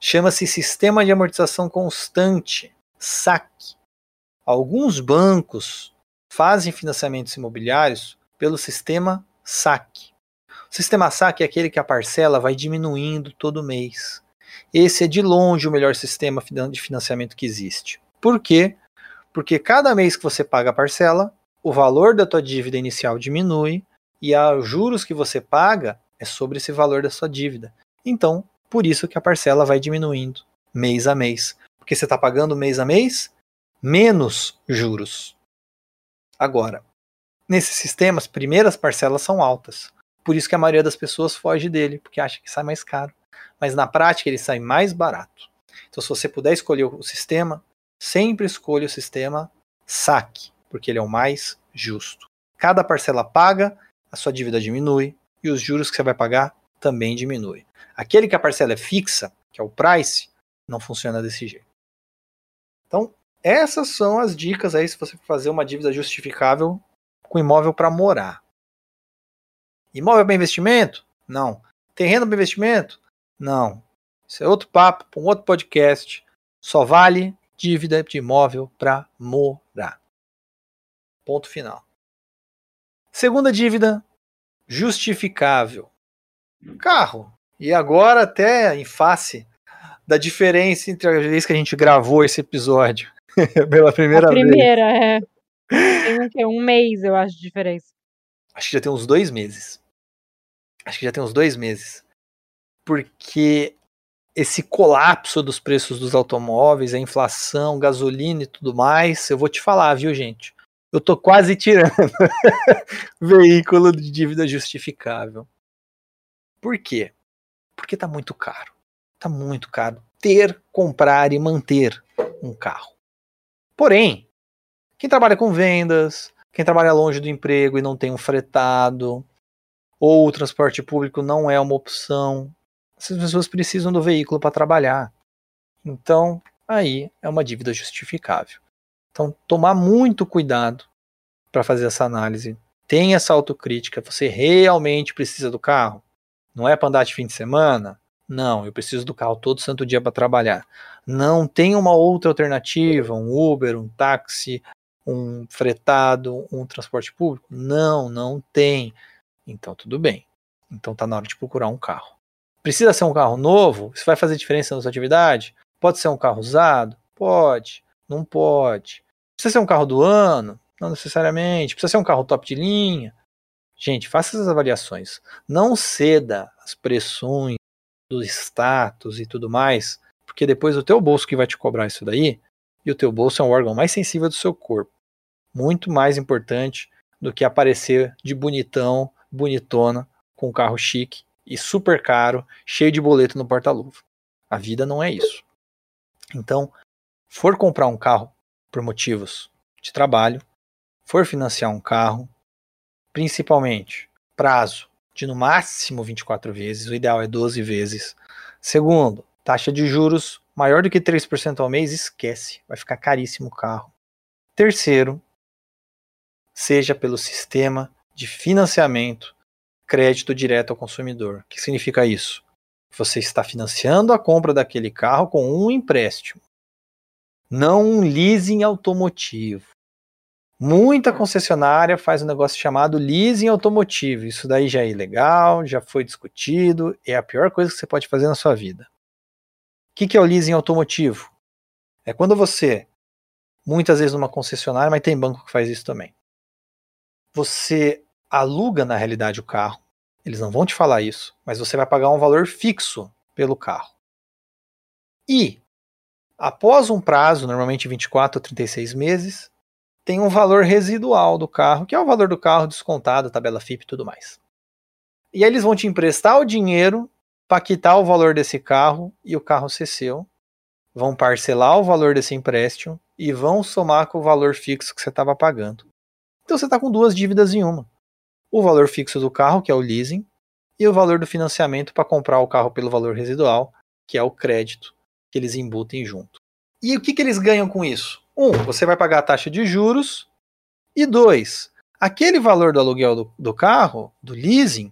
[0.00, 3.48] chama-se sistema de amortização constante, SAC.
[4.44, 5.94] Alguns bancos
[6.32, 10.12] fazem financiamentos imobiliários pelo sistema SAC.
[10.70, 14.22] O sistema SAC é aquele que a parcela vai diminuindo todo mês.
[14.72, 18.00] Esse é de longe o melhor sistema de financiamento que existe.
[18.20, 18.76] Por quê?
[19.32, 21.32] Porque cada mês que você paga a parcela,
[21.66, 23.84] o valor da tua dívida inicial diminui
[24.22, 27.74] e os juros que você paga é sobre esse valor da sua dívida.
[28.04, 31.58] Então, por isso que a parcela vai diminuindo mês a mês.
[31.76, 33.34] Porque você está pagando mês a mês
[33.82, 35.36] menos juros.
[36.38, 36.84] Agora,
[37.48, 39.92] nesse sistema, as primeiras parcelas são altas.
[40.24, 43.12] Por isso que a maioria das pessoas foge dele, porque acha que sai mais caro.
[43.60, 45.50] Mas na prática ele sai mais barato.
[45.88, 47.60] Então, se você puder escolher o sistema,
[48.00, 49.50] sempre escolha o sistema
[49.84, 52.28] saque, porque ele é o mais justo.
[52.56, 53.76] Cada parcela paga,
[54.10, 57.66] a sua dívida diminui e os juros que você vai pagar também diminui.
[57.94, 60.28] Aquele que a parcela é fixa, que é o price,
[60.68, 61.66] não funciona desse jeito.
[62.86, 66.80] Então, essas são as dicas aí se você for fazer uma dívida justificável
[67.22, 68.42] com imóvel para morar.
[69.92, 71.06] Imóvel para investimento?
[71.26, 71.62] Não.
[71.94, 73.00] Terreno para investimento?
[73.38, 73.82] Não.
[74.26, 76.24] Isso é outro papo, um outro podcast.
[76.60, 79.65] Só vale dívida de imóvel para morar.
[81.26, 81.84] Ponto final.
[83.12, 84.02] Segunda dívida
[84.66, 85.90] justificável.
[86.78, 87.30] Carro.
[87.60, 89.46] E agora até em face
[90.06, 93.12] da diferença entre a vez que a gente gravou esse episódio
[93.70, 95.22] pela primeira, a primeira vez.
[95.70, 96.28] é.
[96.30, 97.88] Tem um, um mês, eu acho, de diferença.
[98.54, 99.84] Acho que já tem uns dois meses
[100.86, 102.04] acho que já tem uns dois meses.
[102.84, 103.74] Porque
[104.34, 109.60] esse colapso dos preços dos automóveis, a inflação, gasolina e tudo mais, eu vou te
[109.60, 110.54] falar, viu, gente?
[110.96, 111.92] Eu tô quase tirando
[113.20, 115.46] veículo de dívida justificável.
[116.58, 117.12] Por quê?
[117.76, 118.72] Porque tá muito caro.
[119.18, 122.02] Tá muito caro ter, comprar e manter
[122.42, 122.94] um carro.
[123.76, 124.26] Porém,
[124.96, 129.22] quem trabalha com vendas, quem trabalha longe do emprego e não tem um fretado,
[130.00, 132.50] ou o transporte público não é uma opção.
[132.96, 135.12] Essas pessoas precisam do veículo para trabalhar.
[135.84, 138.64] Então, aí é uma dívida justificável.
[139.16, 140.84] Então, tomar muito cuidado
[141.50, 142.54] para fazer essa análise.
[142.86, 144.02] Tenha essa autocrítica.
[144.02, 146.02] Você realmente precisa do carro?
[146.54, 147.98] Não é para andar de fim de semana?
[148.28, 150.66] Não, eu preciso do carro todo santo dia para trabalhar.
[151.06, 154.62] Não tem uma outra alternativa, um Uber, um táxi,
[155.06, 157.46] um fretado, um transporte público?
[157.48, 158.92] Não, não tem.
[159.46, 160.26] Então tudo bem.
[160.70, 162.18] Então tá na hora de procurar um carro.
[162.62, 163.92] Precisa ser um carro novo?
[163.94, 165.54] Isso vai fazer diferença na sua atividade?
[165.80, 166.98] Pode ser um carro usado?
[167.14, 167.82] Pode.
[168.06, 169.05] Não pode.
[169.36, 170.58] Precisa ser um carro do ano?
[170.80, 171.74] Não necessariamente.
[171.74, 173.14] Precisa ser um carro top de linha?
[173.76, 175.20] Gente, faça essas avaliações.
[175.46, 177.56] Não ceda às pressões
[178.10, 182.04] do status e tudo mais, porque depois o teu bolso que vai te cobrar isso
[182.04, 182.40] daí,
[182.84, 184.92] e o teu bolso é um órgão mais sensível do seu corpo.
[185.52, 186.88] Muito mais importante
[187.20, 193.00] do que aparecer de bonitão bonitona, com um carro chique e super caro, cheio de
[193.00, 193.98] boleto no porta-luva.
[194.48, 195.42] A vida não é isso.
[196.34, 196.72] Então,
[197.28, 198.32] for comprar um carro
[198.70, 199.50] por motivos
[199.82, 200.40] de trabalho,
[201.04, 202.28] for financiar um carro,
[203.12, 208.14] principalmente prazo de no máximo 24 vezes, o ideal é 12 vezes.
[208.60, 213.54] Segundo, taxa de juros maior do que 3% ao mês, esquece, vai ficar caríssimo o
[213.54, 213.92] carro.
[214.54, 215.20] Terceiro,
[216.54, 219.34] seja pelo sistema de financiamento,
[219.86, 221.40] crédito direto ao consumidor.
[221.40, 222.42] O que significa isso?
[222.96, 226.40] Você está financiando a compra daquele carro com um empréstimo,
[227.50, 229.70] não um leasing automotivo.
[230.58, 234.24] Muita concessionária faz um negócio chamado leasing automotivo.
[234.24, 238.08] Isso daí já é ilegal, já foi discutido, é a pior coisa que você pode
[238.08, 238.84] fazer na sua vida.
[238.84, 241.30] O que, que é o leasing automotivo?
[242.04, 242.86] É quando você,
[243.66, 246.14] muitas vezes numa concessionária, mas tem banco que faz isso também.
[247.34, 249.82] Você aluga na realidade o carro,
[250.24, 253.94] eles não vão te falar isso, mas você vai pagar um valor fixo pelo carro.
[255.28, 255.60] E,
[256.38, 259.50] após um prazo, normalmente 24 ou 36 meses,
[260.04, 263.82] tem um valor residual do carro, que é o valor do carro descontado, tabela FIP
[263.82, 264.38] e tudo mais.
[265.32, 267.10] E aí eles vão te emprestar o dinheiro
[267.48, 270.26] para quitar o valor desse carro e o carro ser seu.
[270.94, 275.08] Vão parcelar o valor desse empréstimo e vão somar com o valor fixo que você
[275.08, 275.84] estava pagando.
[276.44, 277.86] Então você está com duas dívidas em uma.
[278.50, 280.24] O valor fixo do carro, que é o leasing,
[280.78, 283.72] e o valor do financiamento para comprar o carro pelo valor residual,
[284.06, 284.95] que é o crédito
[285.36, 286.40] que eles embutem junto.
[286.82, 288.22] E o que, que eles ganham com isso?
[288.34, 290.26] Um, você vai pagar a taxa de juros.
[290.94, 291.70] E dois,
[292.00, 294.90] aquele valor do aluguel do, do carro, do leasing,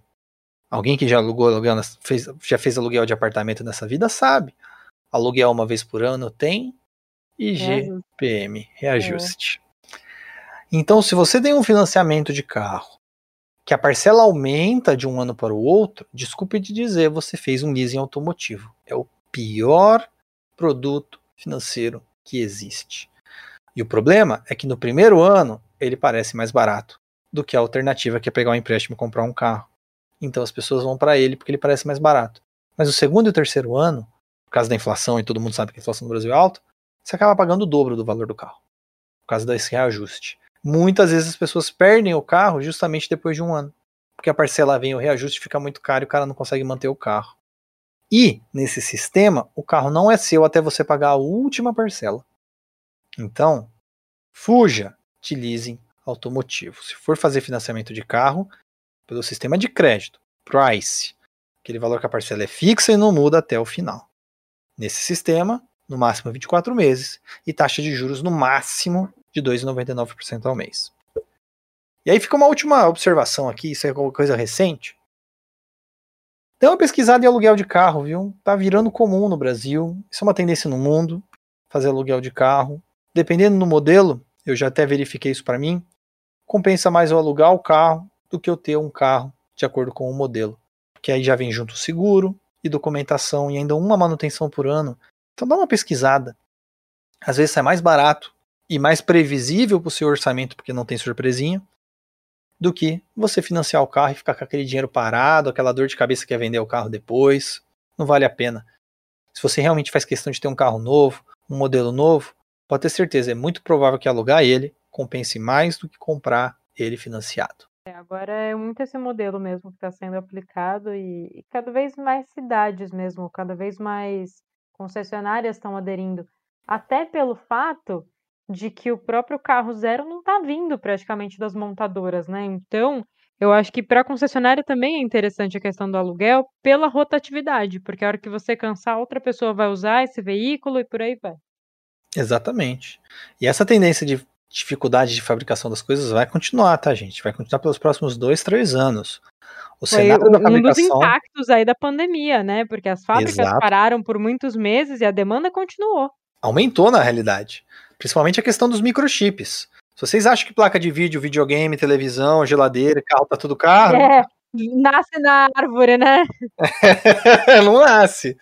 [0.69, 4.53] alguém que já alugou aluguel, fez, já fez aluguel de apartamento nessa vida sabe.
[5.11, 6.75] Aluguel uma vez por ano tem
[7.39, 9.59] IGPM, reajuste.
[9.91, 9.97] É.
[10.71, 12.99] Então, se você tem um financiamento de carro
[13.65, 17.63] que a parcela aumenta de um ano para o outro, desculpe de dizer, você fez
[17.63, 18.71] um leasing automotivo.
[18.85, 20.07] É o pior
[20.55, 23.09] produto financeiro que existe.
[23.75, 26.99] E o problema é que no primeiro ano ele parece mais barato
[27.31, 29.67] do que a alternativa que é pegar um empréstimo e comprar um carro.
[30.21, 32.41] Então as pessoas vão para ele porque ele parece mais barato.
[32.77, 34.07] Mas o segundo e o terceiro ano,
[34.45, 36.61] por causa da inflação, e todo mundo sabe que a inflação no Brasil é alta,
[37.03, 38.57] você acaba pagando o dobro do valor do carro.
[39.25, 40.37] Por causa desse reajuste.
[40.63, 43.73] Muitas vezes as pessoas perdem o carro justamente depois de um ano.
[44.15, 46.87] Porque a parcela vem, o reajuste fica muito caro e o cara não consegue manter
[46.87, 47.35] o carro.
[48.11, 52.23] E, nesse sistema, o carro não é seu até você pagar a última parcela.
[53.17, 53.69] Então,
[54.31, 56.83] fuja de leasing automotivo.
[56.83, 58.47] Se for fazer financiamento de carro,
[59.07, 61.15] pelo sistema de crédito, Price,
[61.63, 64.07] aquele valor que a parcela é fixa e não muda até o final.
[64.77, 70.55] Nesse sistema, no máximo 24 meses, e taxa de juros no máximo de 2,99% ao
[70.55, 70.93] mês.
[72.05, 74.95] E aí fica uma última observação aqui, isso é coisa recente.
[76.59, 78.33] Dê uma pesquisada em aluguel de carro, viu?
[78.43, 79.97] Tá virando comum no Brasil.
[80.09, 81.21] Isso é uma tendência no mundo,
[81.69, 82.81] fazer aluguel de carro.
[83.13, 85.83] Dependendo do modelo, eu já até verifiquei isso para mim,
[86.45, 90.09] compensa mais eu alugar o carro do que eu ter um carro de acordo com
[90.09, 90.59] o modelo.
[90.93, 94.97] Porque aí já vem junto o seguro e documentação e ainda uma manutenção por ano.
[95.33, 96.35] Então dá uma pesquisada.
[97.21, 98.33] Às vezes é mais barato
[98.69, 101.61] e mais previsível para o seu orçamento, porque não tem surpresinha,
[102.65, 105.95] do que você financiar o carro e ficar com aquele dinheiro parado, aquela dor de
[105.95, 107.63] cabeça que é vender o carro depois.
[107.95, 108.65] Não vale a pena.
[109.31, 112.33] Se você realmente faz questão de ter um carro novo, um modelo novo,
[112.67, 116.97] pode ter certeza, é muito provável que alugar ele compense mais do que comprar ele
[116.97, 117.65] financiado.
[117.87, 121.95] É, agora é muito esse modelo mesmo que está sendo aplicado e, e, cada vez
[121.95, 124.41] mais cidades mesmo, cada vez mais
[124.73, 126.25] concessionárias estão aderindo,
[126.65, 128.07] até pelo fato
[128.49, 132.43] de que o próprio carro zero não está vindo praticamente das montadoras, né?
[132.45, 133.03] Então,
[133.39, 137.79] eu acho que para a concessionária também é interessante a questão do aluguel pela rotatividade,
[137.79, 141.17] porque a hora que você cansar, outra pessoa vai usar esse veículo e por aí
[141.21, 141.33] vai.
[142.15, 142.99] Exatamente.
[143.41, 147.21] E essa tendência de dificuldade de fabricação das coisas vai continuar, tá, gente?
[147.21, 149.21] Vai continuar pelos próximos dois, três anos.
[149.81, 150.85] O Foi cenário da fabricação...
[150.85, 152.65] um dos impactos aí da pandemia, né?
[152.65, 153.59] Porque as fábricas Exato.
[153.59, 156.09] pararam por muitos meses e a demanda continuou.
[156.41, 157.65] Aumentou na realidade.
[157.97, 159.67] Principalmente a questão dos microchips.
[159.95, 163.95] Se vocês acham que placa de vídeo, videogame, televisão, geladeira, carro tá tudo caro.
[163.97, 164.23] É,
[164.53, 166.25] nasce na árvore, né?
[167.63, 168.37] não nasce.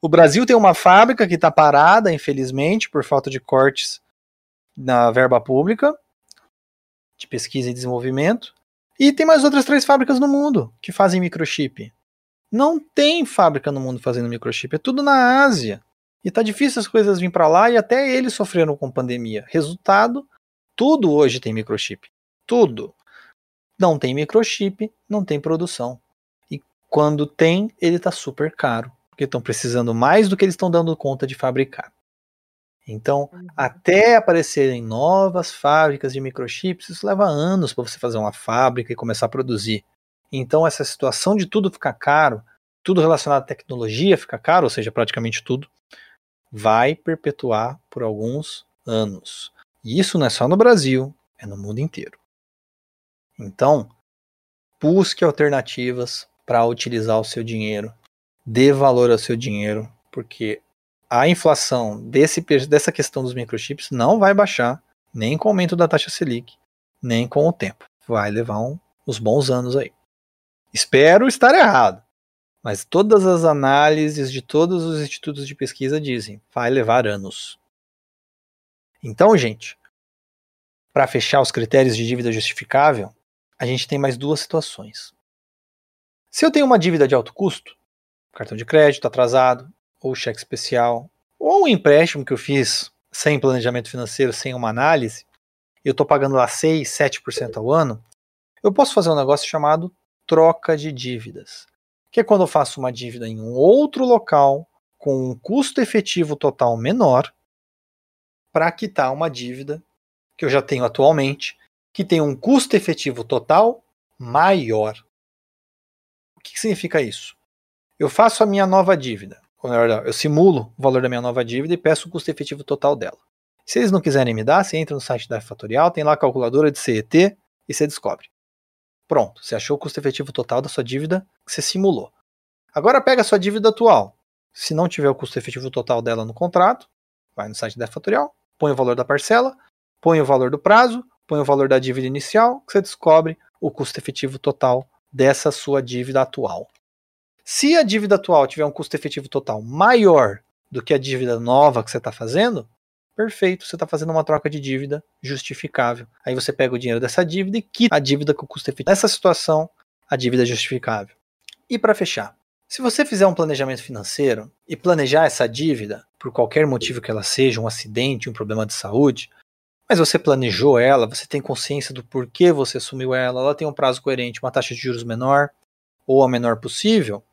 [0.00, 4.00] O Brasil tem uma fábrica que está parada, infelizmente, por falta de cortes
[4.76, 5.92] na verba pública
[7.18, 8.54] de pesquisa e desenvolvimento.
[8.98, 11.92] E tem mais outras três fábricas no mundo que fazem microchip.
[12.50, 15.82] Não tem fábrica no mundo fazendo microchip, é tudo na Ásia.
[16.24, 19.44] E tá difícil as coisas vir para lá e até eles sofreram com pandemia.
[19.48, 20.26] Resultado,
[20.74, 22.08] tudo hoje tem microchip.
[22.46, 22.94] Tudo.
[23.78, 26.00] Não tem microchip, não tem produção.
[26.50, 30.70] E quando tem, ele tá super caro porque estão precisando mais do que eles estão
[30.70, 31.92] dando conta de fabricar.
[32.86, 33.46] Então, uhum.
[33.56, 38.96] até aparecerem novas fábricas de microchips, isso leva anos para você fazer uma fábrica e
[38.96, 39.84] começar a produzir.
[40.30, 42.40] Então, essa situação de tudo ficar caro,
[42.84, 45.68] tudo relacionado à tecnologia ficar caro, ou seja, praticamente tudo,
[46.50, 49.52] vai perpetuar por alguns anos.
[49.84, 52.18] E isso não é só no Brasil, é no mundo inteiro.
[53.38, 53.88] Então,
[54.80, 57.92] busque alternativas para utilizar o seu dinheiro
[58.48, 60.62] dê valor ao seu dinheiro, porque
[61.10, 64.82] a inflação desse, dessa questão dos microchips não vai baixar,
[65.12, 66.54] nem com o aumento da taxa Selic,
[67.02, 67.84] nem com o tempo.
[68.06, 69.92] Vai levar um, uns bons anos aí.
[70.72, 72.02] Espero estar errado,
[72.68, 77.58] mas todas as análises de todos os institutos de pesquisa dizem vai levar anos.
[79.02, 79.78] Então, gente,
[80.92, 83.10] para fechar os critérios de dívida justificável,
[83.58, 85.14] a gente tem mais duas situações.
[86.30, 87.74] Se eu tenho uma dívida de alto custo,
[88.34, 89.66] cartão de crédito atrasado,
[89.98, 95.24] ou cheque especial, ou um empréstimo que eu fiz sem planejamento financeiro, sem uma análise,
[95.82, 98.04] eu estou pagando lá 6, 7% ao ano,
[98.62, 99.90] eu posso fazer um negócio chamado
[100.26, 101.66] troca de dívidas,
[102.10, 106.34] que é quando eu faço uma dívida em um outro local com um custo efetivo
[106.34, 107.32] total menor
[108.52, 109.82] para quitar uma dívida
[110.36, 111.56] que eu já tenho atualmente,
[111.92, 113.84] que tem um custo efetivo total
[114.18, 114.96] maior.
[116.36, 117.36] O que, significa isso?
[117.98, 121.44] Eu faço a minha nova dívida, ou melhor, eu simulo o valor da minha nova
[121.44, 123.18] dívida e peço o custo efetivo total dela.
[123.66, 126.16] Se eles não quiserem me dar, você entra no site da Fatorial, tem lá a
[126.16, 127.36] calculadora de CET
[127.68, 128.28] e você descobre.
[129.08, 132.12] Pronto, você achou o custo efetivo total da sua dívida que você simulou.
[132.74, 134.14] Agora pega a sua dívida atual.
[134.52, 136.86] Se não tiver o custo efetivo total dela no contrato,
[137.34, 139.56] vai no site da Fatorial, põe o valor da parcela,
[140.00, 143.70] põe o valor do prazo, põe o valor da dívida inicial, que você descobre o
[143.70, 146.68] custo efetivo total dessa sua dívida atual.
[147.42, 150.40] Se a dívida atual tiver um custo efetivo total maior
[150.70, 152.68] do que a dívida nova que você está fazendo,
[153.18, 156.06] perfeito, você está fazendo uma troca de dívida justificável.
[156.24, 158.88] Aí você pega o dinheiro dessa dívida e quita a dívida com custo efetivo.
[158.88, 159.68] Nessa situação,
[160.08, 161.16] a dívida é justificável.
[161.68, 162.36] E para fechar,
[162.68, 167.24] se você fizer um planejamento financeiro e planejar essa dívida, por qualquer motivo que ela
[167.24, 169.28] seja, um acidente, um problema de saúde,
[169.88, 173.72] mas você planejou ela, você tem consciência do porquê você assumiu ela, ela tem um
[173.72, 175.50] prazo coerente, uma taxa de juros menor
[176.06, 177.24] ou a menor possível,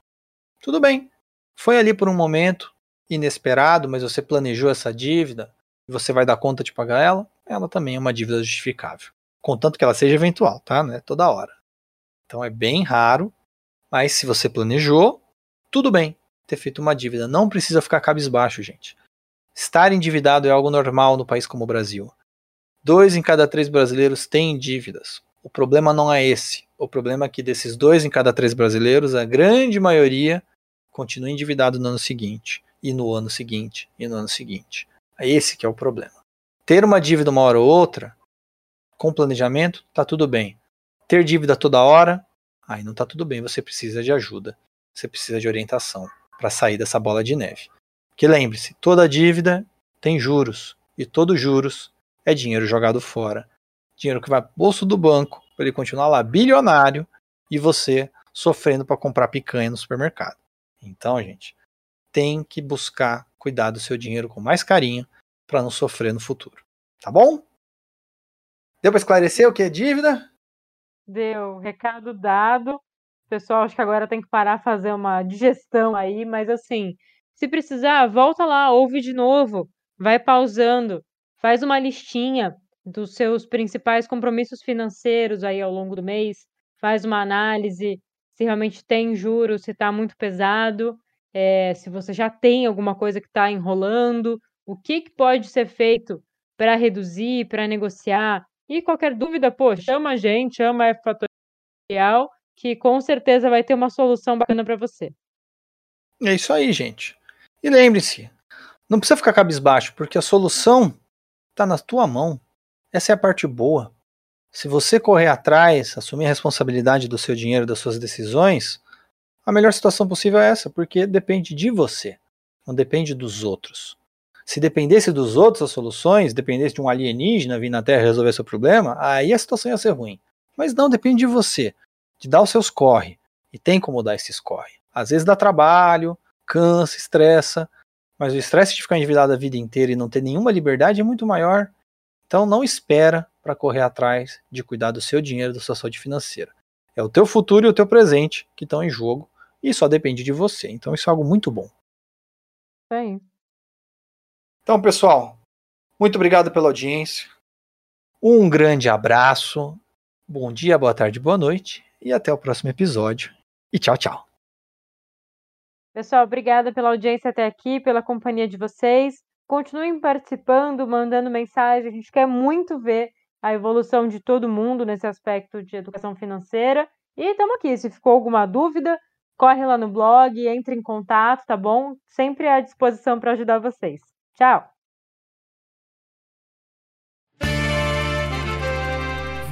[0.60, 1.12] tudo bem.
[1.56, 2.74] Foi ali por um momento
[3.08, 5.54] inesperado, mas você planejou essa dívida
[5.88, 9.12] você vai dar conta de pagar ela, ela também é uma dívida justificável.
[9.42, 10.82] Contanto que ela seja eventual, tá?
[10.82, 11.54] Não é toda hora.
[12.26, 13.32] Então é bem raro,
[13.92, 15.22] mas se você planejou,
[15.72, 16.18] tudo bem
[16.48, 17.28] ter feito uma dívida.
[17.28, 18.98] Não precisa ficar cabisbaixo, gente.
[19.54, 22.12] Estar endividado é algo normal no país como o Brasil.
[22.84, 25.22] Dois em cada três brasileiros têm dívidas.
[25.42, 26.66] O problema não é esse.
[26.78, 30.44] O problema é que desses dois em cada três brasileiros, a grande maioria
[30.92, 34.88] continua endividado no ano seguinte, e no ano seguinte, e no ano seguinte.
[35.20, 36.24] Esse que é o problema.
[36.66, 38.16] Ter uma dívida uma hora ou outra,
[38.98, 40.58] com planejamento, tá tudo bem.
[41.08, 42.26] Ter dívida toda hora,
[42.68, 44.58] aí não tá tudo bem, você precisa de ajuda.
[44.94, 46.08] Você precisa de orientação
[46.38, 47.70] para sair dessa bola de neve.
[48.16, 49.66] Que lembre-se, toda dívida
[50.00, 51.94] tem juros, e todos juros
[52.26, 53.48] é dinheiro jogado fora.
[53.96, 57.08] Dinheiro que vai pro bolso do banco para ele continuar lá bilionário
[57.50, 60.38] e você sofrendo para comprar picanha no supermercado.
[60.82, 61.56] Então, gente,
[62.12, 65.06] tem que buscar cuidar do seu dinheiro com mais carinho
[65.46, 66.66] para não sofrer no futuro.
[67.00, 67.46] Tá bom?
[68.82, 70.28] Deu para esclarecer o que é dívida?
[71.08, 72.82] Deu, recado dado.
[73.30, 76.96] Pessoal, acho que agora tem que parar fazer uma digestão aí, mas assim,
[77.36, 81.04] se precisar, volta lá, ouve de novo, vai pausando.
[81.38, 82.52] Faz uma listinha
[82.84, 86.48] dos seus principais compromissos financeiros aí ao longo do mês,
[86.80, 88.00] faz uma análise
[88.34, 90.98] se realmente tem juros, se está muito pesado,
[91.36, 95.68] é, se você já tem alguma coisa que está enrolando, o que, que pode ser
[95.68, 96.24] feito
[96.58, 98.46] para reduzir, para negociar.
[98.70, 103.64] E qualquer dúvida, pô, chama a gente, chama a F Fatorial, que com certeza vai
[103.64, 105.12] ter uma solução bacana para você.
[106.24, 107.16] É isso aí, gente.
[107.62, 108.30] E lembre-se,
[108.90, 110.98] não precisa ficar cabisbaixo, porque a solução
[111.56, 112.38] Está na tua mão.
[112.92, 113.96] Essa é a parte boa.
[114.52, 118.82] Se você correr atrás, assumir a responsabilidade do seu dinheiro, das suas decisões,
[119.46, 122.18] a melhor situação possível é essa, porque depende de você,
[122.66, 123.96] não depende dos outros.
[124.46, 128.44] Se dependesse dos outros as soluções, dependesse de um alienígena vir na Terra resolver seu
[128.44, 130.20] problema, aí a situação ia ser ruim.
[130.58, 131.74] Mas não, depende de você,
[132.20, 133.20] de dar os seus corre.
[133.52, 134.74] E tem como dar esses corre.
[134.94, 137.70] Às vezes dá trabalho, cansa, estressa,
[138.18, 141.04] mas o estresse de ficar endividado a vida inteira e não ter nenhuma liberdade é
[141.04, 141.70] muito maior.
[142.26, 146.52] Então não espera para correr atrás de cuidar do seu dinheiro, da sua saúde financeira.
[146.96, 149.30] É o teu futuro e o teu presente que estão em jogo
[149.66, 150.70] e só depende de você.
[150.70, 151.68] Então isso é algo muito bom.
[152.94, 153.20] Sim.
[154.62, 155.40] Então, pessoal,
[156.00, 157.28] muito obrigado pela audiência.
[158.22, 159.76] Um grande abraço.
[160.28, 163.34] Bom dia, boa tarde, boa noite e até o próximo episódio.
[163.74, 164.28] E tchau, tchau.
[165.94, 169.24] Pessoal, obrigada pela audiência até aqui, pela companhia de vocês.
[169.48, 171.90] Continuem participando, mandando mensagem.
[171.90, 173.10] A gente quer muito ver
[173.42, 176.88] a evolução de todo mundo nesse aspecto de educação financeira.
[177.18, 177.76] E estamos aqui.
[177.78, 179.00] Se ficou alguma dúvida,
[179.38, 181.96] corre lá no blog, entre em contato, tá bom?
[182.08, 184.02] Sempre à disposição para ajudar vocês.
[184.36, 184.70] Tchau!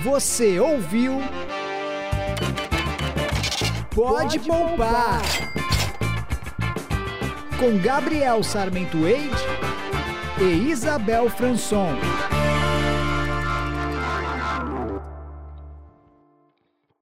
[0.03, 1.13] Você ouviu?
[3.95, 5.21] Pode, Pode poupar.
[5.21, 5.21] poupar!
[7.59, 9.35] Com Gabriel Sarmento Eide
[10.41, 11.91] e Isabel Franson.